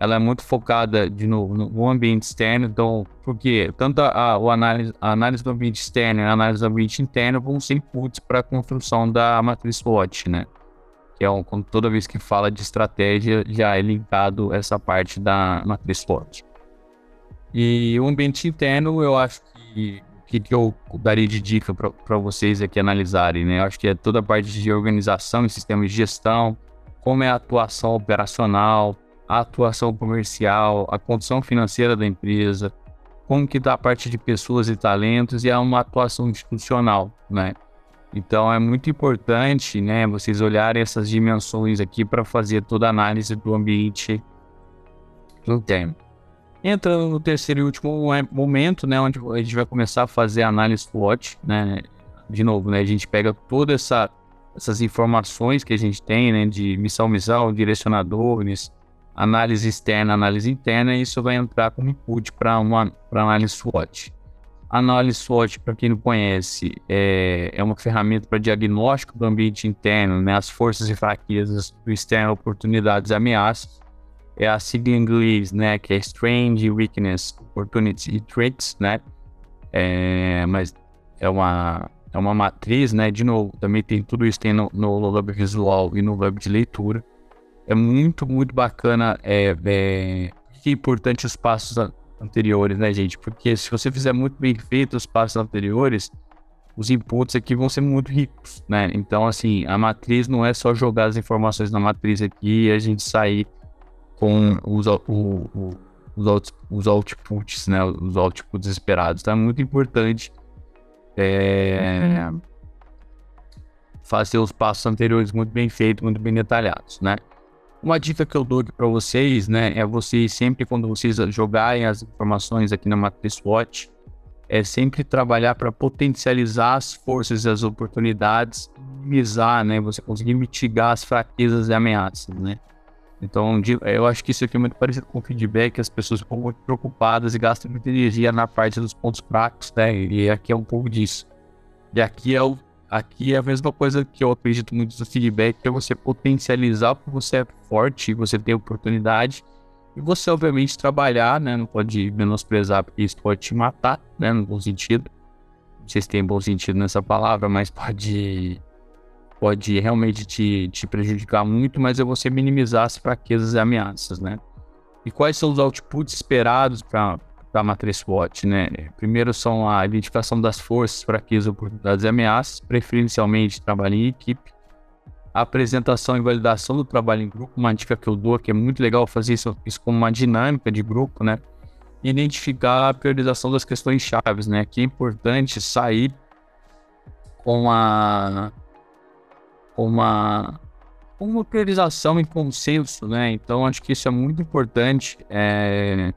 Ela 0.00 0.14
é 0.14 0.18
muito 0.18 0.44
focada, 0.44 1.10
de 1.10 1.26
novo, 1.26 1.54
no 1.54 1.88
ambiente 1.88 2.22
externo. 2.22 2.66
Então, 2.66 3.04
porque 3.24 3.72
tanto 3.76 4.00
a, 4.00 4.08
a, 4.08 4.52
análise, 4.52 4.92
a 5.00 5.10
análise 5.12 5.42
do 5.42 5.50
ambiente 5.50 5.80
externo 5.80 6.20
e 6.20 6.24
a 6.24 6.32
análise 6.32 6.60
do 6.60 6.66
ambiente 6.66 7.02
interno 7.02 7.40
vão 7.40 7.58
ser 7.58 7.74
inputs 7.74 8.20
para 8.20 8.38
a 8.38 8.42
construção 8.42 9.10
da 9.10 9.42
matriz 9.42 9.76
SWOT, 9.78 10.28
né? 10.28 10.46
Que 11.16 11.24
é 11.24 11.30
um, 11.30 11.42
toda 11.42 11.90
vez 11.90 12.06
que 12.06 12.18
fala 12.18 12.48
de 12.48 12.62
estratégia, 12.62 13.44
já 13.48 13.76
é 13.76 13.82
linkado 13.82 14.54
essa 14.54 14.78
parte 14.78 15.18
da 15.18 15.62
matriz 15.66 15.98
SWOT. 15.98 16.44
E 17.52 17.98
o 17.98 18.06
ambiente 18.06 18.46
interno, 18.46 19.02
eu 19.02 19.16
acho 19.16 19.40
que 19.42 20.02
que, 20.28 20.38
que 20.38 20.54
eu 20.54 20.74
daria 21.00 21.26
de 21.26 21.40
dica 21.40 21.74
para 21.74 22.18
vocês 22.18 22.60
aqui 22.60 22.78
analisarem, 22.78 23.46
né? 23.46 23.60
Eu 23.60 23.64
acho 23.64 23.80
que 23.80 23.88
é 23.88 23.94
toda 23.94 24.18
a 24.18 24.22
parte 24.22 24.50
de 24.52 24.70
organização 24.70 25.46
e 25.46 25.48
sistemas 25.48 25.90
de 25.90 25.96
gestão, 25.96 26.56
como 27.00 27.24
é 27.24 27.30
a 27.30 27.36
atuação 27.36 27.94
operacional, 27.94 28.94
a 29.28 29.40
atuação 29.40 29.92
comercial, 29.92 30.88
a 30.90 30.98
condição 30.98 31.42
financeira 31.42 31.94
da 31.94 32.06
empresa, 32.06 32.72
como 33.26 33.46
que 33.46 33.58
está 33.58 33.74
a 33.74 33.78
parte 33.78 34.08
de 34.08 34.16
pessoas 34.16 34.70
e 34.70 34.76
talentos 34.76 35.44
e 35.44 35.50
é 35.50 35.58
uma 35.58 35.80
atuação 35.80 36.30
institucional, 36.30 37.12
né? 37.28 37.52
Então 38.14 38.50
é 38.50 38.58
muito 38.58 38.88
importante, 38.88 39.82
né, 39.82 40.06
vocês 40.06 40.40
olharem 40.40 40.80
essas 40.80 41.10
dimensões 41.10 41.78
aqui 41.78 42.06
para 42.06 42.24
fazer 42.24 42.64
toda 42.64 42.86
a 42.86 42.90
análise 42.90 43.36
do 43.36 43.54
ambiente 43.54 44.22
interno. 45.46 45.94
Entra 46.64 46.96
no 46.96 47.20
terceiro 47.20 47.60
e 47.60 47.64
último 47.64 48.10
momento, 48.32 48.86
né, 48.86 48.98
onde 48.98 49.18
a 49.18 49.36
gente 49.36 49.54
vai 49.54 49.66
começar 49.66 50.04
a 50.04 50.06
fazer 50.06 50.42
a 50.42 50.48
análise 50.48 50.84
SWOT, 50.84 51.38
né? 51.44 51.82
De 52.30 52.42
novo, 52.42 52.70
né, 52.70 52.80
a 52.80 52.84
gente 52.84 53.06
pega 53.06 53.34
toda 53.34 53.74
essa 53.74 54.10
essas 54.56 54.80
informações 54.80 55.62
que 55.62 55.72
a 55.72 55.76
gente 55.76 56.02
tem, 56.02 56.32
né, 56.32 56.44
de 56.44 56.76
missão, 56.78 57.06
missão, 57.08 57.52
direcionadores, 57.52 58.72
análise 59.18 59.68
externa, 59.68 60.14
análise 60.14 60.48
interna, 60.48 60.94
e 60.94 61.02
isso 61.02 61.20
vai 61.20 61.34
entrar 61.34 61.72
como 61.72 61.90
input 61.90 62.32
para 62.32 62.56
uma 62.60 62.88
pra 63.10 63.22
análise 63.22 63.52
SWOT. 63.52 64.14
Análise 64.70 65.18
SWOT, 65.18 65.58
para 65.58 65.74
quem 65.74 65.88
não 65.88 65.96
conhece, 65.96 66.70
é, 66.88 67.50
é 67.52 67.64
uma 67.64 67.74
ferramenta 67.74 68.28
para 68.28 68.38
diagnóstico 68.38 69.18
do 69.18 69.24
ambiente 69.24 69.66
interno, 69.66 70.22
né, 70.22 70.36
as 70.36 70.48
forças 70.48 70.88
e 70.88 70.94
fraquezas 70.94 71.74
do 71.84 71.90
externo, 71.90 72.32
oportunidades 72.32 73.10
e 73.10 73.14
ameaças. 73.14 73.80
É 74.36 74.46
a 74.46 74.60
sigla 74.60 74.94
em 74.94 75.00
inglês, 75.00 75.50
né, 75.50 75.80
que 75.80 75.94
é 75.94 75.96
Strength, 75.96 76.70
Weakness, 76.70 77.36
Opportunity 77.40 78.14
e 78.14 78.20
Threats, 78.20 78.76
né, 78.78 79.00
é, 79.72 80.46
mas 80.46 80.72
é 81.18 81.28
uma, 81.28 81.90
é 82.12 82.18
uma 82.18 82.34
matriz, 82.34 82.92
né, 82.92 83.10
de 83.10 83.24
novo, 83.24 83.52
também 83.58 83.82
tem 83.82 84.00
tudo 84.00 84.24
isso 84.24 84.38
tem 84.38 84.52
no, 84.52 84.70
no 84.72 85.10
Lab 85.10 85.32
Visual 85.32 85.90
e 85.96 86.02
no 86.02 86.14
Lab 86.14 86.38
de 86.38 86.48
Leitura. 86.48 87.02
É 87.68 87.74
muito, 87.74 88.26
muito 88.26 88.54
bacana, 88.54 89.18
é, 89.22 89.54
é, 89.64 90.30
importante 90.64 91.26
os 91.26 91.36
passos 91.36 91.76
anteriores, 92.18 92.78
né, 92.78 92.92
gente? 92.94 93.18
Porque 93.18 93.56
se 93.56 93.70
você 93.70 93.92
fizer 93.92 94.12
muito 94.12 94.36
bem 94.40 94.54
feito 94.54 94.96
os 94.96 95.04
passos 95.04 95.36
anteriores, 95.36 96.10
os 96.76 96.88
inputs 96.90 97.36
aqui 97.36 97.54
vão 97.54 97.68
ser 97.68 97.82
muito 97.82 98.10
ricos, 98.10 98.64
né? 98.66 98.90
Então, 98.94 99.26
assim, 99.26 99.66
a 99.66 99.76
matriz 99.76 100.28
não 100.28 100.46
é 100.46 100.54
só 100.54 100.74
jogar 100.74 101.06
as 101.06 101.16
informações 101.18 101.70
na 101.70 101.78
matriz 101.78 102.22
aqui 102.22 102.66
e 102.66 102.72
a 102.72 102.78
gente 102.78 103.02
sair 103.02 103.46
com 104.16 104.56
os, 104.64 104.86
o, 104.86 105.02
o, 105.06 105.70
os, 106.16 106.26
out, 106.26 106.52
os 106.70 106.86
outputs, 106.86 107.68
né? 107.68 107.84
Os 107.84 108.16
outputs 108.16 108.66
esperados. 108.66 109.20
Então, 109.20 109.34
é 109.34 109.36
muito 109.36 109.60
importante 109.60 110.32
é, 111.16 112.30
fazer 114.02 114.38
os 114.38 114.52
passos 114.52 114.86
anteriores 114.86 115.32
muito 115.32 115.50
bem 115.50 115.68
feitos, 115.68 116.02
muito 116.02 116.20
bem 116.20 116.32
detalhados, 116.32 116.98
né? 117.00 117.16
Uma 117.82 117.98
dica 117.98 118.26
que 118.26 118.36
eu 118.36 118.42
dou 118.42 118.60
aqui 118.60 118.72
para 118.72 118.86
vocês, 118.86 119.46
né, 119.46 119.72
é 119.78 119.86
vocês 119.86 120.32
sempre 120.32 120.66
quando 120.66 120.88
vocês 120.88 121.16
jogarem 121.28 121.86
as 121.86 122.02
informações 122.02 122.72
aqui 122.72 122.88
na 122.88 122.96
matriz 122.96 123.34
SWOT, 123.34 123.88
é 124.48 124.64
sempre 124.64 125.04
trabalhar 125.04 125.54
para 125.54 125.70
potencializar 125.70 126.74
as 126.74 126.94
forças 126.94 127.44
e 127.44 127.48
as 127.48 127.62
oportunidades, 127.62 128.68
minimizar, 128.78 129.64
né, 129.64 129.80
você 129.80 130.02
conseguir 130.02 130.34
mitigar 130.34 130.92
as 130.92 131.04
fraquezas 131.04 131.68
e 131.68 131.74
ameaças, 131.74 132.34
né? 132.34 132.58
Então, 133.20 133.60
eu 133.82 134.06
acho 134.06 134.24
que 134.24 134.30
isso 134.30 134.44
aqui 134.44 134.56
é 134.56 134.60
muito 134.60 134.76
parecido 134.76 135.06
com 135.06 135.18
o 135.18 135.22
feedback, 135.22 135.80
as 135.80 135.88
pessoas 135.88 136.20
ficam 136.20 136.38
muito 136.38 136.56
preocupadas 136.60 137.34
e 137.34 137.38
gastam 137.38 137.70
muita 137.70 137.90
energia 137.90 138.30
na 138.30 138.46
parte 138.46 138.80
dos 138.80 138.94
pontos 138.94 139.20
fracos, 139.20 139.72
né? 139.76 139.92
E 139.92 140.30
aqui 140.30 140.52
é 140.52 140.56
um 140.56 140.62
pouco 140.62 140.88
disso. 140.88 141.26
E 141.92 142.00
aqui 142.00 142.34
é 142.34 142.42
o 142.42 142.56
Aqui 142.90 143.34
é 143.34 143.36
a 143.36 143.42
mesma 143.42 143.70
coisa 143.70 144.04
que 144.04 144.24
eu 144.24 144.30
acredito 144.30 144.74
muito 144.74 144.98
no 144.98 145.04
feedback, 145.04 145.58
é 145.62 145.70
você 145.70 145.94
potencializar 145.94 146.94
porque 146.94 147.10
você 147.10 147.38
é 147.38 147.46
forte, 147.68 148.14
você 148.14 148.38
tem 148.38 148.54
oportunidade, 148.54 149.44
e 149.98 150.00
você, 150.00 150.30
obviamente, 150.30 150.78
trabalhar, 150.78 151.40
né? 151.40 151.56
Não 151.56 151.66
pode 151.66 152.08
menosprezar, 152.12 152.84
porque 152.84 153.02
isso 153.02 153.16
pode 153.16 153.40
te 153.40 153.52
matar, 153.52 154.00
né? 154.16 154.32
No 154.32 154.46
bom 154.46 154.60
sentido. 154.60 155.10
Não 155.80 155.88
sei 155.88 156.00
se 156.00 156.08
tem 156.08 156.24
bom 156.24 156.40
sentido 156.40 156.78
nessa 156.78 157.02
palavra, 157.02 157.48
mas 157.48 157.68
pode, 157.68 158.62
pode 159.40 159.80
realmente 159.80 160.24
te, 160.24 160.68
te 160.68 160.86
prejudicar 160.86 161.44
muito, 161.44 161.80
mas 161.80 161.98
é 161.98 162.04
você 162.04 162.30
minimizar 162.30 162.84
as 162.84 162.96
fraquezas 162.96 163.54
e 163.54 163.58
ameaças, 163.58 164.20
né? 164.20 164.38
E 165.04 165.10
quais 165.10 165.36
são 165.36 165.50
os 165.50 165.58
outputs 165.58 166.14
esperados 166.14 166.80
para 166.80 167.18
da 167.52 167.62
matriz 167.62 167.98
SWOT, 167.98 168.46
né? 168.46 168.68
Primeiro 168.96 169.32
são 169.32 169.68
a 169.68 169.84
identificação 169.84 170.40
das 170.40 170.60
forças, 170.60 171.02
fraquezas, 171.02 171.46
oportunidades 171.46 172.04
e 172.04 172.08
ameaças, 172.08 172.60
preferencialmente 172.60 173.62
trabalho 173.62 173.94
em 173.94 174.06
equipe. 174.06 174.52
A 175.32 175.42
apresentação 175.42 176.16
e 176.16 176.20
validação 176.20 176.76
do 176.76 176.84
trabalho 176.84 177.22
em 177.22 177.28
grupo, 177.28 177.52
uma 177.56 177.72
dica 177.74 177.96
que 177.96 178.08
eu 178.08 178.16
dou, 178.16 178.38
que 178.38 178.50
é 178.50 178.54
muito 178.54 178.82
legal 178.82 179.06
fazer 179.06 179.34
isso, 179.34 179.56
isso 179.64 179.80
como 179.80 179.96
uma 179.96 180.10
dinâmica 180.10 180.70
de 180.70 180.82
grupo, 180.82 181.24
né? 181.24 181.38
E 182.02 182.10
identificar 182.10 182.88
a 182.88 182.94
priorização 182.94 183.50
das 183.50 183.64
questões 183.64 184.02
chaves, 184.02 184.46
né? 184.46 184.64
Que 184.64 184.80
é 184.80 184.84
importante 184.84 185.60
sair 185.60 186.12
com 187.44 187.70
a 187.70 188.52
uma 189.76 190.60
uma 191.20 191.44
priorização 191.44 192.20
em 192.20 192.24
consenso, 192.24 193.06
né? 193.08 193.32
Então 193.32 193.66
acho 193.66 193.82
que 193.82 193.92
isso 193.92 194.06
é 194.06 194.10
muito 194.10 194.40
importante. 194.40 195.18
É, 195.28 196.12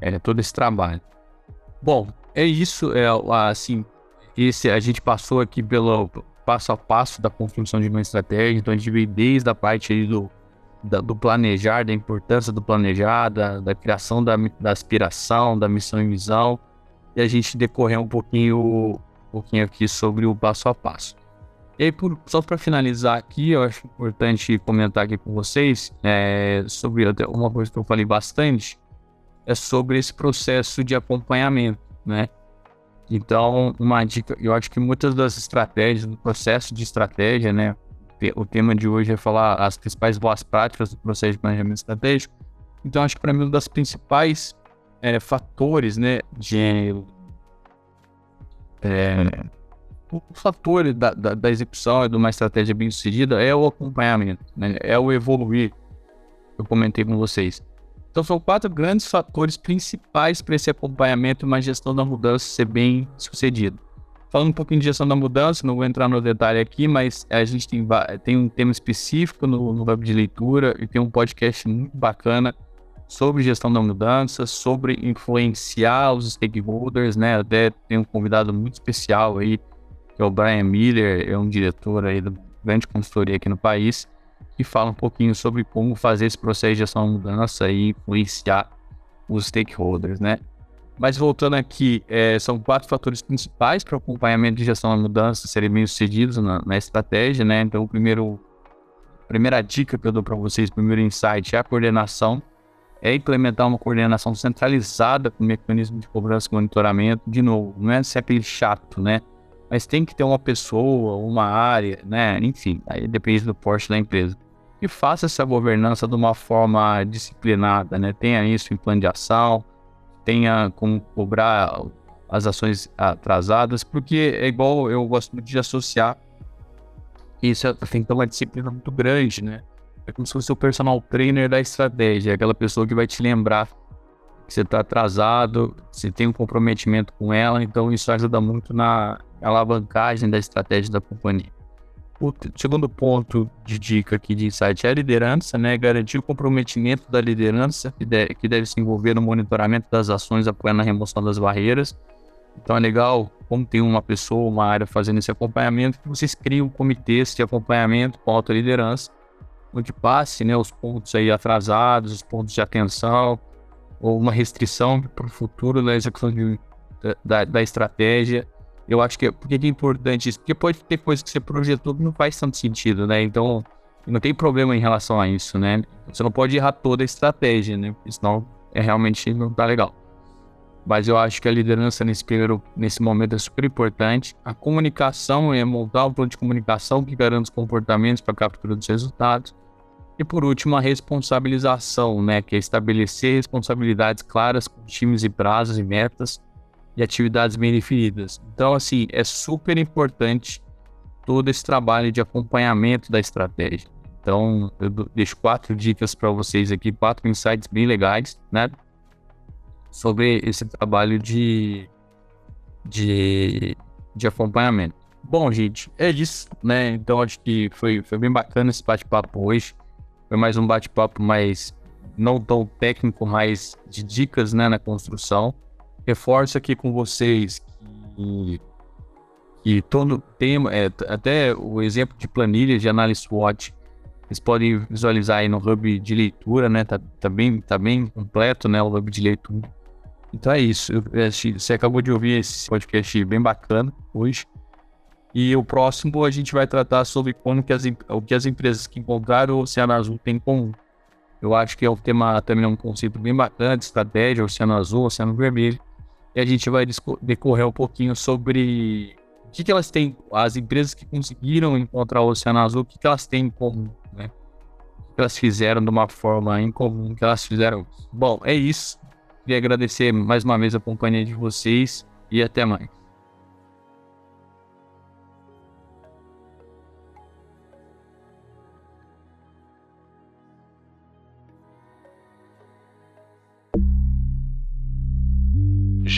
é 0.00 0.18
todo 0.18 0.40
esse 0.40 0.52
trabalho. 0.52 1.00
Bom, 1.82 2.08
é 2.34 2.44
isso, 2.44 2.92
é 2.92 3.06
assim, 3.48 3.84
esse 4.36 4.70
a 4.70 4.80
gente 4.80 5.00
passou 5.00 5.40
aqui 5.40 5.62
pelo 5.62 6.08
passo 6.44 6.72
a 6.72 6.76
passo 6.76 7.20
da 7.22 7.30
construção 7.30 7.80
de 7.80 7.88
uma 7.88 8.00
estratégia, 8.00 8.58
então 8.58 8.72
a 8.72 8.76
gente 8.76 8.90
veio 8.90 9.06
desde 9.06 9.48
a 9.48 9.54
parte 9.54 9.92
aí 9.92 10.06
do, 10.06 10.30
da, 10.82 11.00
do 11.00 11.14
planejar, 11.14 11.84
da 11.84 11.92
importância 11.92 12.52
do 12.52 12.62
planejar, 12.62 13.28
da, 13.28 13.60
da 13.60 13.74
criação 13.74 14.22
da, 14.22 14.36
da, 14.58 14.72
aspiração, 14.72 15.58
da 15.58 15.68
missão 15.68 16.00
e 16.00 16.08
visão, 16.08 16.58
e 17.14 17.20
a 17.20 17.26
gente 17.26 17.56
decorreu 17.56 18.00
um 18.00 18.08
pouquinho, 18.08 18.58
um 18.58 19.30
pouquinho 19.30 19.64
aqui 19.64 19.86
sobre 19.86 20.26
o 20.26 20.34
passo 20.34 20.68
a 20.68 20.74
passo. 20.74 21.16
E 21.78 21.84
aí, 21.84 21.92
por, 21.92 22.18
só 22.26 22.42
para 22.42 22.58
finalizar 22.58 23.16
aqui, 23.16 23.52
eu 23.52 23.62
acho 23.62 23.86
importante 23.86 24.58
comentar 24.58 25.04
aqui 25.04 25.16
com 25.16 25.32
vocês 25.32 25.92
é, 26.02 26.62
sobre 26.68 27.04
uma 27.26 27.50
coisa 27.50 27.72
que 27.72 27.78
eu 27.78 27.84
falei 27.84 28.04
bastante, 28.04 28.78
é 29.46 29.54
sobre 29.54 29.98
esse 29.98 30.12
processo 30.12 30.84
de 30.84 30.94
acompanhamento, 30.94 31.80
né? 32.04 32.28
Então, 33.10 33.74
uma 33.78 34.04
dica, 34.04 34.36
eu 34.40 34.54
acho 34.54 34.70
que 34.70 34.78
muitas 34.78 35.14
das 35.14 35.36
estratégias, 35.36 36.06
do 36.06 36.16
processo 36.16 36.72
de 36.72 36.82
estratégia, 36.82 37.52
né? 37.52 37.74
O 38.36 38.44
tema 38.44 38.74
de 38.74 38.86
hoje 38.86 39.12
é 39.12 39.16
falar 39.16 39.54
as 39.54 39.76
principais 39.76 40.18
boas 40.18 40.42
práticas 40.42 40.90
do 40.90 40.98
processo 40.98 41.32
de 41.32 41.38
planejamento 41.38 41.78
estratégico. 41.78 42.34
Então, 42.84 43.02
acho 43.02 43.16
que 43.16 43.20
para 43.20 43.32
mim 43.32 43.44
um 43.44 43.50
dos 43.50 43.66
principais 43.66 44.54
é, 45.02 45.18
fatores, 45.18 45.96
né, 45.96 46.20
de 46.38 46.94
é, 48.82 49.44
o 50.12 50.34
fator 50.34 50.92
da, 50.92 51.12
da, 51.12 51.34
da, 51.34 51.50
execução 51.50 52.08
de 52.08 52.16
uma 52.16 52.30
estratégia 52.30 52.74
bem 52.74 52.90
sucedida 52.90 53.42
é 53.42 53.54
o 53.54 53.66
acompanhamento, 53.66 54.44
né? 54.56 54.76
é 54.80 54.98
o 54.98 55.12
evoluir. 55.12 55.72
Eu 56.58 56.64
comentei 56.64 57.04
com 57.04 57.16
vocês. 57.16 57.62
Então 58.10 58.24
são 58.24 58.40
quatro 58.40 58.68
grandes 58.68 59.06
fatores 59.06 59.56
principais 59.56 60.42
para 60.42 60.56
esse 60.56 60.68
acompanhamento 60.68 61.44
e 61.44 61.46
uma 61.46 61.60
gestão 61.60 61.94
da 61.94 62.04
mudança 62.04 62.44
ser 62.44 62.64
bem 62.64 63.06
sucedida. 63.16 63.78
Falando 64.30 64.48
um 64.48 64.52
pouquinho 64.52 64.80
de 64.80 64.86
gestão 64.86 65.06
da 65.06 65.16
mudança, 65.16 65.66
não 65.66 65.76
vou 65.76 65.84
entrar 65.84 66.08
no 66.08 66.20
detalhe 66.20 66.60
aqui, 66.60 66.86
mas 66.86 67.26
a 67.30 67.44
gente 67.44 67.66
tem, 67.66 67.86
tem 68.22 68.36
um 68.36 68.48
tema 68.48 68.70
específico 68.70 69.46
no, 69.46 69.72
no 69.72 69.84
web 69.84 70.04
de 70.04 70.12
leitura 70.12 70.76
e 70.78 70.86
tem 70.86 71.00
um 71.00 71.10
podcast 71.10 71.66
muito 71.66 71.96
bacana 71.96 72.54
sobre 73.08 73.42
gestão 73.42 73.72
da 73.72 73.80
mudança, 73.80 74.46
sobre 74.46 74.96
influenciar 75.02 76.12
os 76.12 76.32
stakeholders, 76.32 77.16
né? 77.16 77.40
Até 77.40 77.70
tem 77.88 77.98
um 77.98 78.04
convidado 78.04 78.52
muito 78.54 78.74
especial 78.74 79.38
aí, 79.38 79.58
que 80.14 80.22
é 80.22 80.24
o 80.24 80.30
Brian 80.30 80.62
Miller, 80.62 81.28
é 81.28 81.36
um 81.36 81.48
diretor 81.48 82.06
aí 82.06 82.20
da 82.20 82.32
grande 82.64 82.86
consultoria 82.86 83.34
aqui 83.34 83.48
no 83.48 83.56
país 83.56 84.08
fala 84.64 84.90
um 84.90 84.94
pouquinho 84.94 85.34
sobre 85.34 85.64
como 85.64 85.94
fazer 85.94 86.26
esse 86.26 86.38
processo 86.38 86.74
de 86.74 86.78
gestão 86.78 87.06
de 87.06 87.12
mudança 87.12 87.70
e 87.70 87.90
influenciar 87.90 88.70
os 89.28 89.46
stakeholders, 89.46 90.20
né? 90.20 90.38
Mas 90.98 91.16
voltando 91.16 91.54
aqui, 91.54 92.04
é, 92.06 92.38
são 92.38 92.58
quatro 92.58 92.86
fatores 92.86 93.22
principais 93.22 93.82
para 93.82 93.94
o 93.94 93.98
acompanhamento 93.98 94.56
de 94.56 94.64
gestão 94.66 94.90
da 94.90 94.96
mudança 94.98 95.48
serem 95.48 95.70
bem 95.70 95.86
sucedidos 95.86 96.36
na, 96.36 96.60
na 96.66 96.76
estratégia, 96.76 97.42
né? 97.42 97.62
Então, 97.62 97.82
o 97.82 97.88
primeiro, 97.88 98.38
a 99.24 99.26
primeira 99.26 99.62
dica 99.62 99.96
que 99.96 100.06
eu 100.06 100.12
dou 100.12 100.22
para 100.22 100.36
vocês, 100.36 100.68
o 100.68 100.74
primeiro 100.74 101.00
insight 101.00 101.56
é 101.56 101.58
a 101.58 101.64
coordenação, 101.64 102.42
é 103.00 103.14
implementar 103.14 103.66
uma 103.66 103.78
coordenação 103.78 104.34
centralizada 104.34 105.30
com 105.30 105.42
mecanismo 105.42 105.98
de 105.98 106.06
cobrança 106.06 106.48
e 106.52 106.54
monitoramento. 106.54 107.22
De 107.26 107.40
novo, 107.40 107.74
não 107.78 107.90
é 107.90 108.02
sempre 108.02 108.42
chato, 108.42 109.00
né? 109.00 109.22
Mas 109.70 109.86
tem 109.86 110.04
que 110.04 110.14
ter 110.14 110.24
uma 110.24 110.38
pessoa, 110.38 111.16
uma 111.16 111.44
área, 111.44 112.00
né? 112.04 112.38
Enfim, 112.42 112.82
aí 112.86 113.08
depende 113.08 113.46
do 113.46 113.54
porte 113.54 113.88
da 113.88 113.96
empresa 113.96 114.36
e 114.80 114.88
faça 114.88 115.26
essa 115.26 115.44
governança 115.44 116.06
de 116.08 116.14
uma 116.14 116.34
forma 116.34 117.04
disciplinada, 117.04 117.98
né? 117.98 118.12
Tenha 118.12 118.44
isso 118.44 118.72
em 118.72 118.76
plano 118.76 119.00
de 119.00 119.06
ação, 119.06 119.64
tenha 120.24 120.72
como 120.76 121.00
cobrar 121.00 121.82
as 122.28 122.46
ações 122.46 122.90
atrasadas, 122.96 123.84
porque 123.84 124.38
é 124.40 124.46
igual 124.46 124.90
eu 124.90 125.06
gosto 125.06 125.32
muito 125.32 125.46
de 125.46 125.58
associar 125.58 126.16
isso 127.42 127.66
é, 127.66 127.72
tem 127.72 128.02
que 128.02 128.08
ter 128.08 128.12
uma 128.12 128.26
disciplina 128.26 128.70
muito 128.70 128.90
grande, 128.90 129.42
né? 129.42 129.62
É 130.06 130.12
como 130.12 130.26
se 130.26 130.32
fosse 130.32 130.52
o 130.52 130.56
personal 130.56 131.00
trainer 131.00 131.48
da 131.48 131.60
estratégia, 131.60 132.34
aquela 132.34 132.54
pessoa 132.54 132.86
que 132.86 132.94
vai 132.94 133.06
te 133.06 133.22
lembrar 133.22 133.66
que 134.46 134.54
você 134.54 134.62
está 134.62 134.80
atrasado, 134.80 135.76
você 135.92 136.10
tem 136.10 136.26
um 136.26 136.32
comprometimento 136.32 137.12
com 137.12 137.32
ela, 137.32 137.62
então 137.62 137.92
isso 137.92 138.10
ajuda 138.10 138.40
muito 138.40 138.74
na 138.74 139.18
alavancagem 139.40 140.28
da 140.28 140.36
estratégia 140.36 140.90
da 140.90 141.00
companhia. 141.00 141.52
O 142.20 142.34
segundo 142.54 142.86
ponto 142.86 143.50
de 143.64 143.78
dica 143.78 144.16
aqui 144.16 144.34
de 144.34 144.44
insight 144.44 144.86
é 144.86 144.90
a 144.90 144.94
liderança, 144.94 145.56
né? 145.56 145.78
Garantir 145.78 146.18
o 146.18 146.22
comprometimento 146.22 147.10
da 147.10 147.18
liderança, 147.18 147.94
que, 148.38 148.46
deve 148.46 148.66
se 148.66 148.78
envolver 148.78 149.14
no 149.14 149.22
monitoramento 149.22 149.86
das 149.90 150.10
ações 150.10 150.46
apoiando 150.46 150.82
a 150.82 150.84
remoção 150.84 151.22
das 151.22 151.38
barreiras. 151.38 151.98
Então 152.62 152.76
é 152.76 152.80
legal, 152.80 153.30
como 153.48 153.64
tem 153.64 153.80
uma 153.80 154.02
pessoa, 154.02 154.50
uma 154.50 154.66
área 154.66 154.86
fazendo 154.86 155.18
esse 155.18 155.30
acompanhamento, 155.30 155.98
que 155.98 156.08
vocês 156.08 156.34
criam 156.34 156.68
comitês 156.68 157.34
de 157.34 157.42
acompanhamento 157.42 158.18
com 158.18 158.30
alta 158.32 158.52
liderança, 158.52 159.10
onde 159.72 159.90
passe 159.90 160.44
né, 160.44 160.54
os 160.54 160.70
pontos 160.70 161.14
aí 161.14 161.30
atrasados, 161.30 162.12
os 162.12 162.22
pontos 162.22 162.52
de 162.52 162.60
atenção, 162.60 163.40
ou 163.98 164.18
uma 164.18 164.32
restrição 164.32 165.00
para 165.00 165.24
o 165.24 165.30
futuro 165.30 165.82
da 165.82 165.94
execução 165.94 166.30
de, 166.30 166.58
da, 167.24 167.44
da, 167.44 167.62
estratégia. 167.62 168.46
Eu 168.90 169.00
acho 169.00 169.16
que 169.16 169.26
é, 169.26 169.30
por 169.30 169.46
que 169.46 169.54
é 169.54 169.68
importante 169.68 170.28
isso? 170.28 170.40
Porque 170.40 170.52
pode 170.52 170.82
ter 170.82 170.98
coisa 170.98 171.22
que 171.22 171.30
você 171.30 171.38
projetou 171.38 171.94
que 171.94 172.02
não 172.02 172.12
faz 172.12 172.36
tanto 172.38 172.56
sentido, 172.56 173.06
né? 173.06 173.22
Então, 173.22 173.64
não 174.04 174.18
tem 174.18 174.34
problema 174.34 174.74
em 174.76 174.80
relação 174.80 175.20
a 175.20 175.28
isso, 175.28 175.56
né? 175.60 175.84
Você 176.12 176.24
não 176.24 176.30
pode 176.32 176.56
errar 176.56 176.72
toda 176.72 177.04
a 177.04 177.06
estratégia, 177.06 177.76
né? 177.76 177.94
Senão 178.08 178.44
é 178.74 178.80
realmente 178.80 179.32
não 179.32 179.48
tá 179.54 179.64
legal. 179.64 179.94
Mas 180.84 181.06
eu 181.06 181.16
acho 181.16 181.40
que 181.40 181.46
a 181.46 181.52
liderança 181.52 182.04
nesse 182.04 182.24
primeiro, 182.24 182.60
nesse 182.76 183.00
momento 183.00 183.36
é 183.36 183.38
super 183.38 183.64
importante. 183.64 184.34
A 184.44 184.52
comunicação 184.52 185.54
é 185.54 185.64
montar 185.64 186.06
um 186.06 186.12
plano 186.12 186.30
de 186.30 186.36
comunicação 186.36 187.04
que 187.04 187.14
garanta 187.14 187.44
os 187.44 187.50
comportamentos 187.50 188.20
para 188.20 188.32
a 188.32 188.36
captura 188.36 188.74
dos 188.74 188.88
resultados. 188.88 189.54
E 190.18 190.24
por 190.24 190.44
último, 190.44 190.76
a 190.76 190.80
responsabilização, 190.80 192.20
né, 192.20 192.42
que 192.42 192.56
é 192.56 192.58
estabelecer 192.58 193.36
responsabilidades 193.36 194.24
claras 194.24 194.66
com 194.66 194.82
times 194.84 195.22
e 195.22 195.28
prazos 195.28 195.78
e 195.78 195.84
metas 195.84 196.42
e 197.00 197.02
atividades 197.02 197.56
bem 197.56 197.72
definidas. 197.72 198.40
Então, 198.52 198.74
assim, 198.74 199.06
é 199.10 199.24
super 199.24 199.78
importante 199.78 200.62
todo 201.24 201.48
esse 201.48 201.64
trabalho 201.64 202.12
de 202.12 202.20
acompanhamento 202.20 203.10
da 203.10 203.18
estratégia. 203.18 203.88
Então, 204.20 204.70
eu 204.78 204.90
deixo 205.14 205.34
quatro 205.38 205.74
dicas 205.74 206.14
para 206.14 206.30
vocês 206.30 206.70
aqui, 206.70 206.92
quatro 206.92 207.26
insights 207.26 207.66
bem 207.72 207.86
legais, 207.86 208.38
né, 208.52 208.70
sobre 209.90 210.42
esse 210.44 210.66
trabalho 210.66 211.18
de, 211.18 211.88
de, 212.86 213.74
de 214.14 214.26
acompanhamento. 214.26 214.94
Bom, 215.24 215.50
gente, 215.50 215.90
é 215.96 216.10
isso, 216.10 216.48
né? 216.62 216.90
Então, 216.90 217.22
acho 217.22 217.40
que 217.40 217.70
foi, 217.72 218.02
foi 218.02 218.18
bem 218.18 218.30
bacana 218.30 218.70
esse 218.70 218.84
bate-papo 218.84 219.46
hoje. 219.46 219.74
Foi 220.28 220.36
mais 220.36 220.56
um 220.58 220.66
bate-papo 220.66 221.22
mais 221.22 221.74
não 222.16 222.38
tão 222.38 222.66
técnico, 222.66 223.24
mais 223.24 223.74
de 223.88 224.02
dicas 224.02 224.52
né, 224.52 224.68
na 224.68 224.78
construção. 224.78 225.54
Reforço 226.06 226.58
aqui 226.58 226.74
com 226.74 226.92
vocês 226.92 227.60
que, 228.16 228.60
que 229.62 229.82
todo 229.82 230.22
tema, 230.38 230.74
é, 230.74 230.90
até 231.08 231.54
o 231.54 231.82
exemplo 231.82 232.16
de 232.18 232.26
planilha 232.26 232.78
de 232.78 232.88
análise 232.88 233.22
SWOT, 233.22 233.74
vocês 234.26 234.38
podem 234.38 234.78
visualizar 234.88 235.38
aí 235.38 235.48
no 235.48 235.58
hub 235.58 235.98
de 235.98 236.14
leitura, 236.14 236.68
né? 236.68 236.84
Tá, 236.84 237.00
tá, 237.18 237.28
bem, 237.28 237.60
tá 237.60 237.76
bem 237.76 238.06
completo, 238.06 238.68
né? 238.68 238.80
O 238.80 238.86
hub 238.86 239.10
de 239.10 239.20
leitura. 239.20 239.68
Então 240.32 240.52
é 240.52 240.60
isso. 240.60 240.92
Você 241.56 241.72
acabou 241.72 242.00
de 242.00 242.12
ouvir 242.12 242.38
esse 242.38 242.68
podcast 242.68 243.24
bem 243.24 243.40
bacana 243.40 243.92
hoje. 244.14 244.46
E 245.34 245.54
o 245.56 245.64
próximo 245.64 246.24
a 246.24 246.30
gente 246.30 246.52
vai 246.52 246.66
tratar 246.66 247.04
sobre 247.04 247.32
como 247.32 247.62
que 247.62 247.72
as, 247.72 247.82
o 248.08 248.22
que 248.22 248.34
as 248.34 248.46
empresas 248.46 248.86
que 248.86 249.00
encontraram 249.00 249.56
o 249.56 249.62
Oceano 249.62 249.92
Azul 249.92 250.18
têm 250.22 250.36
em 250.36 250.38
comum. 250.38 250.72
Eu 251.42 251.54
acho 251.54 251.76
que 251.76 251.84
é 251.84 251.90
um 251.90 251.96
tema 251.96 252.40
também 252.42 252.64
é 252.64 252.68
um 252.68 252.76
conceito 252.76 253.18
bem 253.18 253.34
bacana 253.34 253.76
de 253.76 253.84
estratégia, 253.84 254.44
Oceano 254.44 254.76
Azul, 254.76 255.06
Oceano 255.06 255.34
Vermelho. 255.34 255.80
E 256.34 256.40
a 256.40 256.44
gente 256.44 256.70
vai 256.70 256.86
decorrer 257.20 257.66
um 257.66 257.72
pouquinho 257.72 258.14
sobre 258.14 259.16
o 259.44 259.50
que, 259.50 259.64
que 259.64 259.72
elas 259.72 259.90
têm, 259.90 260.16
as 260.32 260.56
empresas 260.56 260.94
que 260.94 261.04
conseguiram 261.04 261.76
encontrar 261.76 262.20
o 262.20 262.28
Oceano 262.28 262.60
Azul, 262.60 262.82
o 262.82 262.84
que, 262.84 262.98
que 262.98 263.06
elas 263.06 263.26
têm 263.26 263.46
em 263.46 263.50
comum, 263.50 263.88
né? 264.12 264.30
O 264.98 265.14
que 265.14 265.20
elas 265.20 265.36
fizeram 265.36 265.82
de 265.82 265.90
uma 265.90 266.08
forma 266.08 266.60
em 266.60 266.70
comum, 266.70 267.14
que 267.14 267.24
elas 267.24 267.44
fizeram. 267.44 267.84
Bom, 268.12 268.40
é 268.44 268.54
isso. 268.54 268.98
Queria 269.42 269.58
agradecer 269.58 270.12
mais 270.12 270.44
uma 270.44 270.56
vez 270.56 270.74
a 270.74 270.80
companhia 270.80 271.24
de 271.24 271.34
vocês 271.34 272.06
e 272.30 272.42
até 272.42 272.64
mais. 272.64 272.99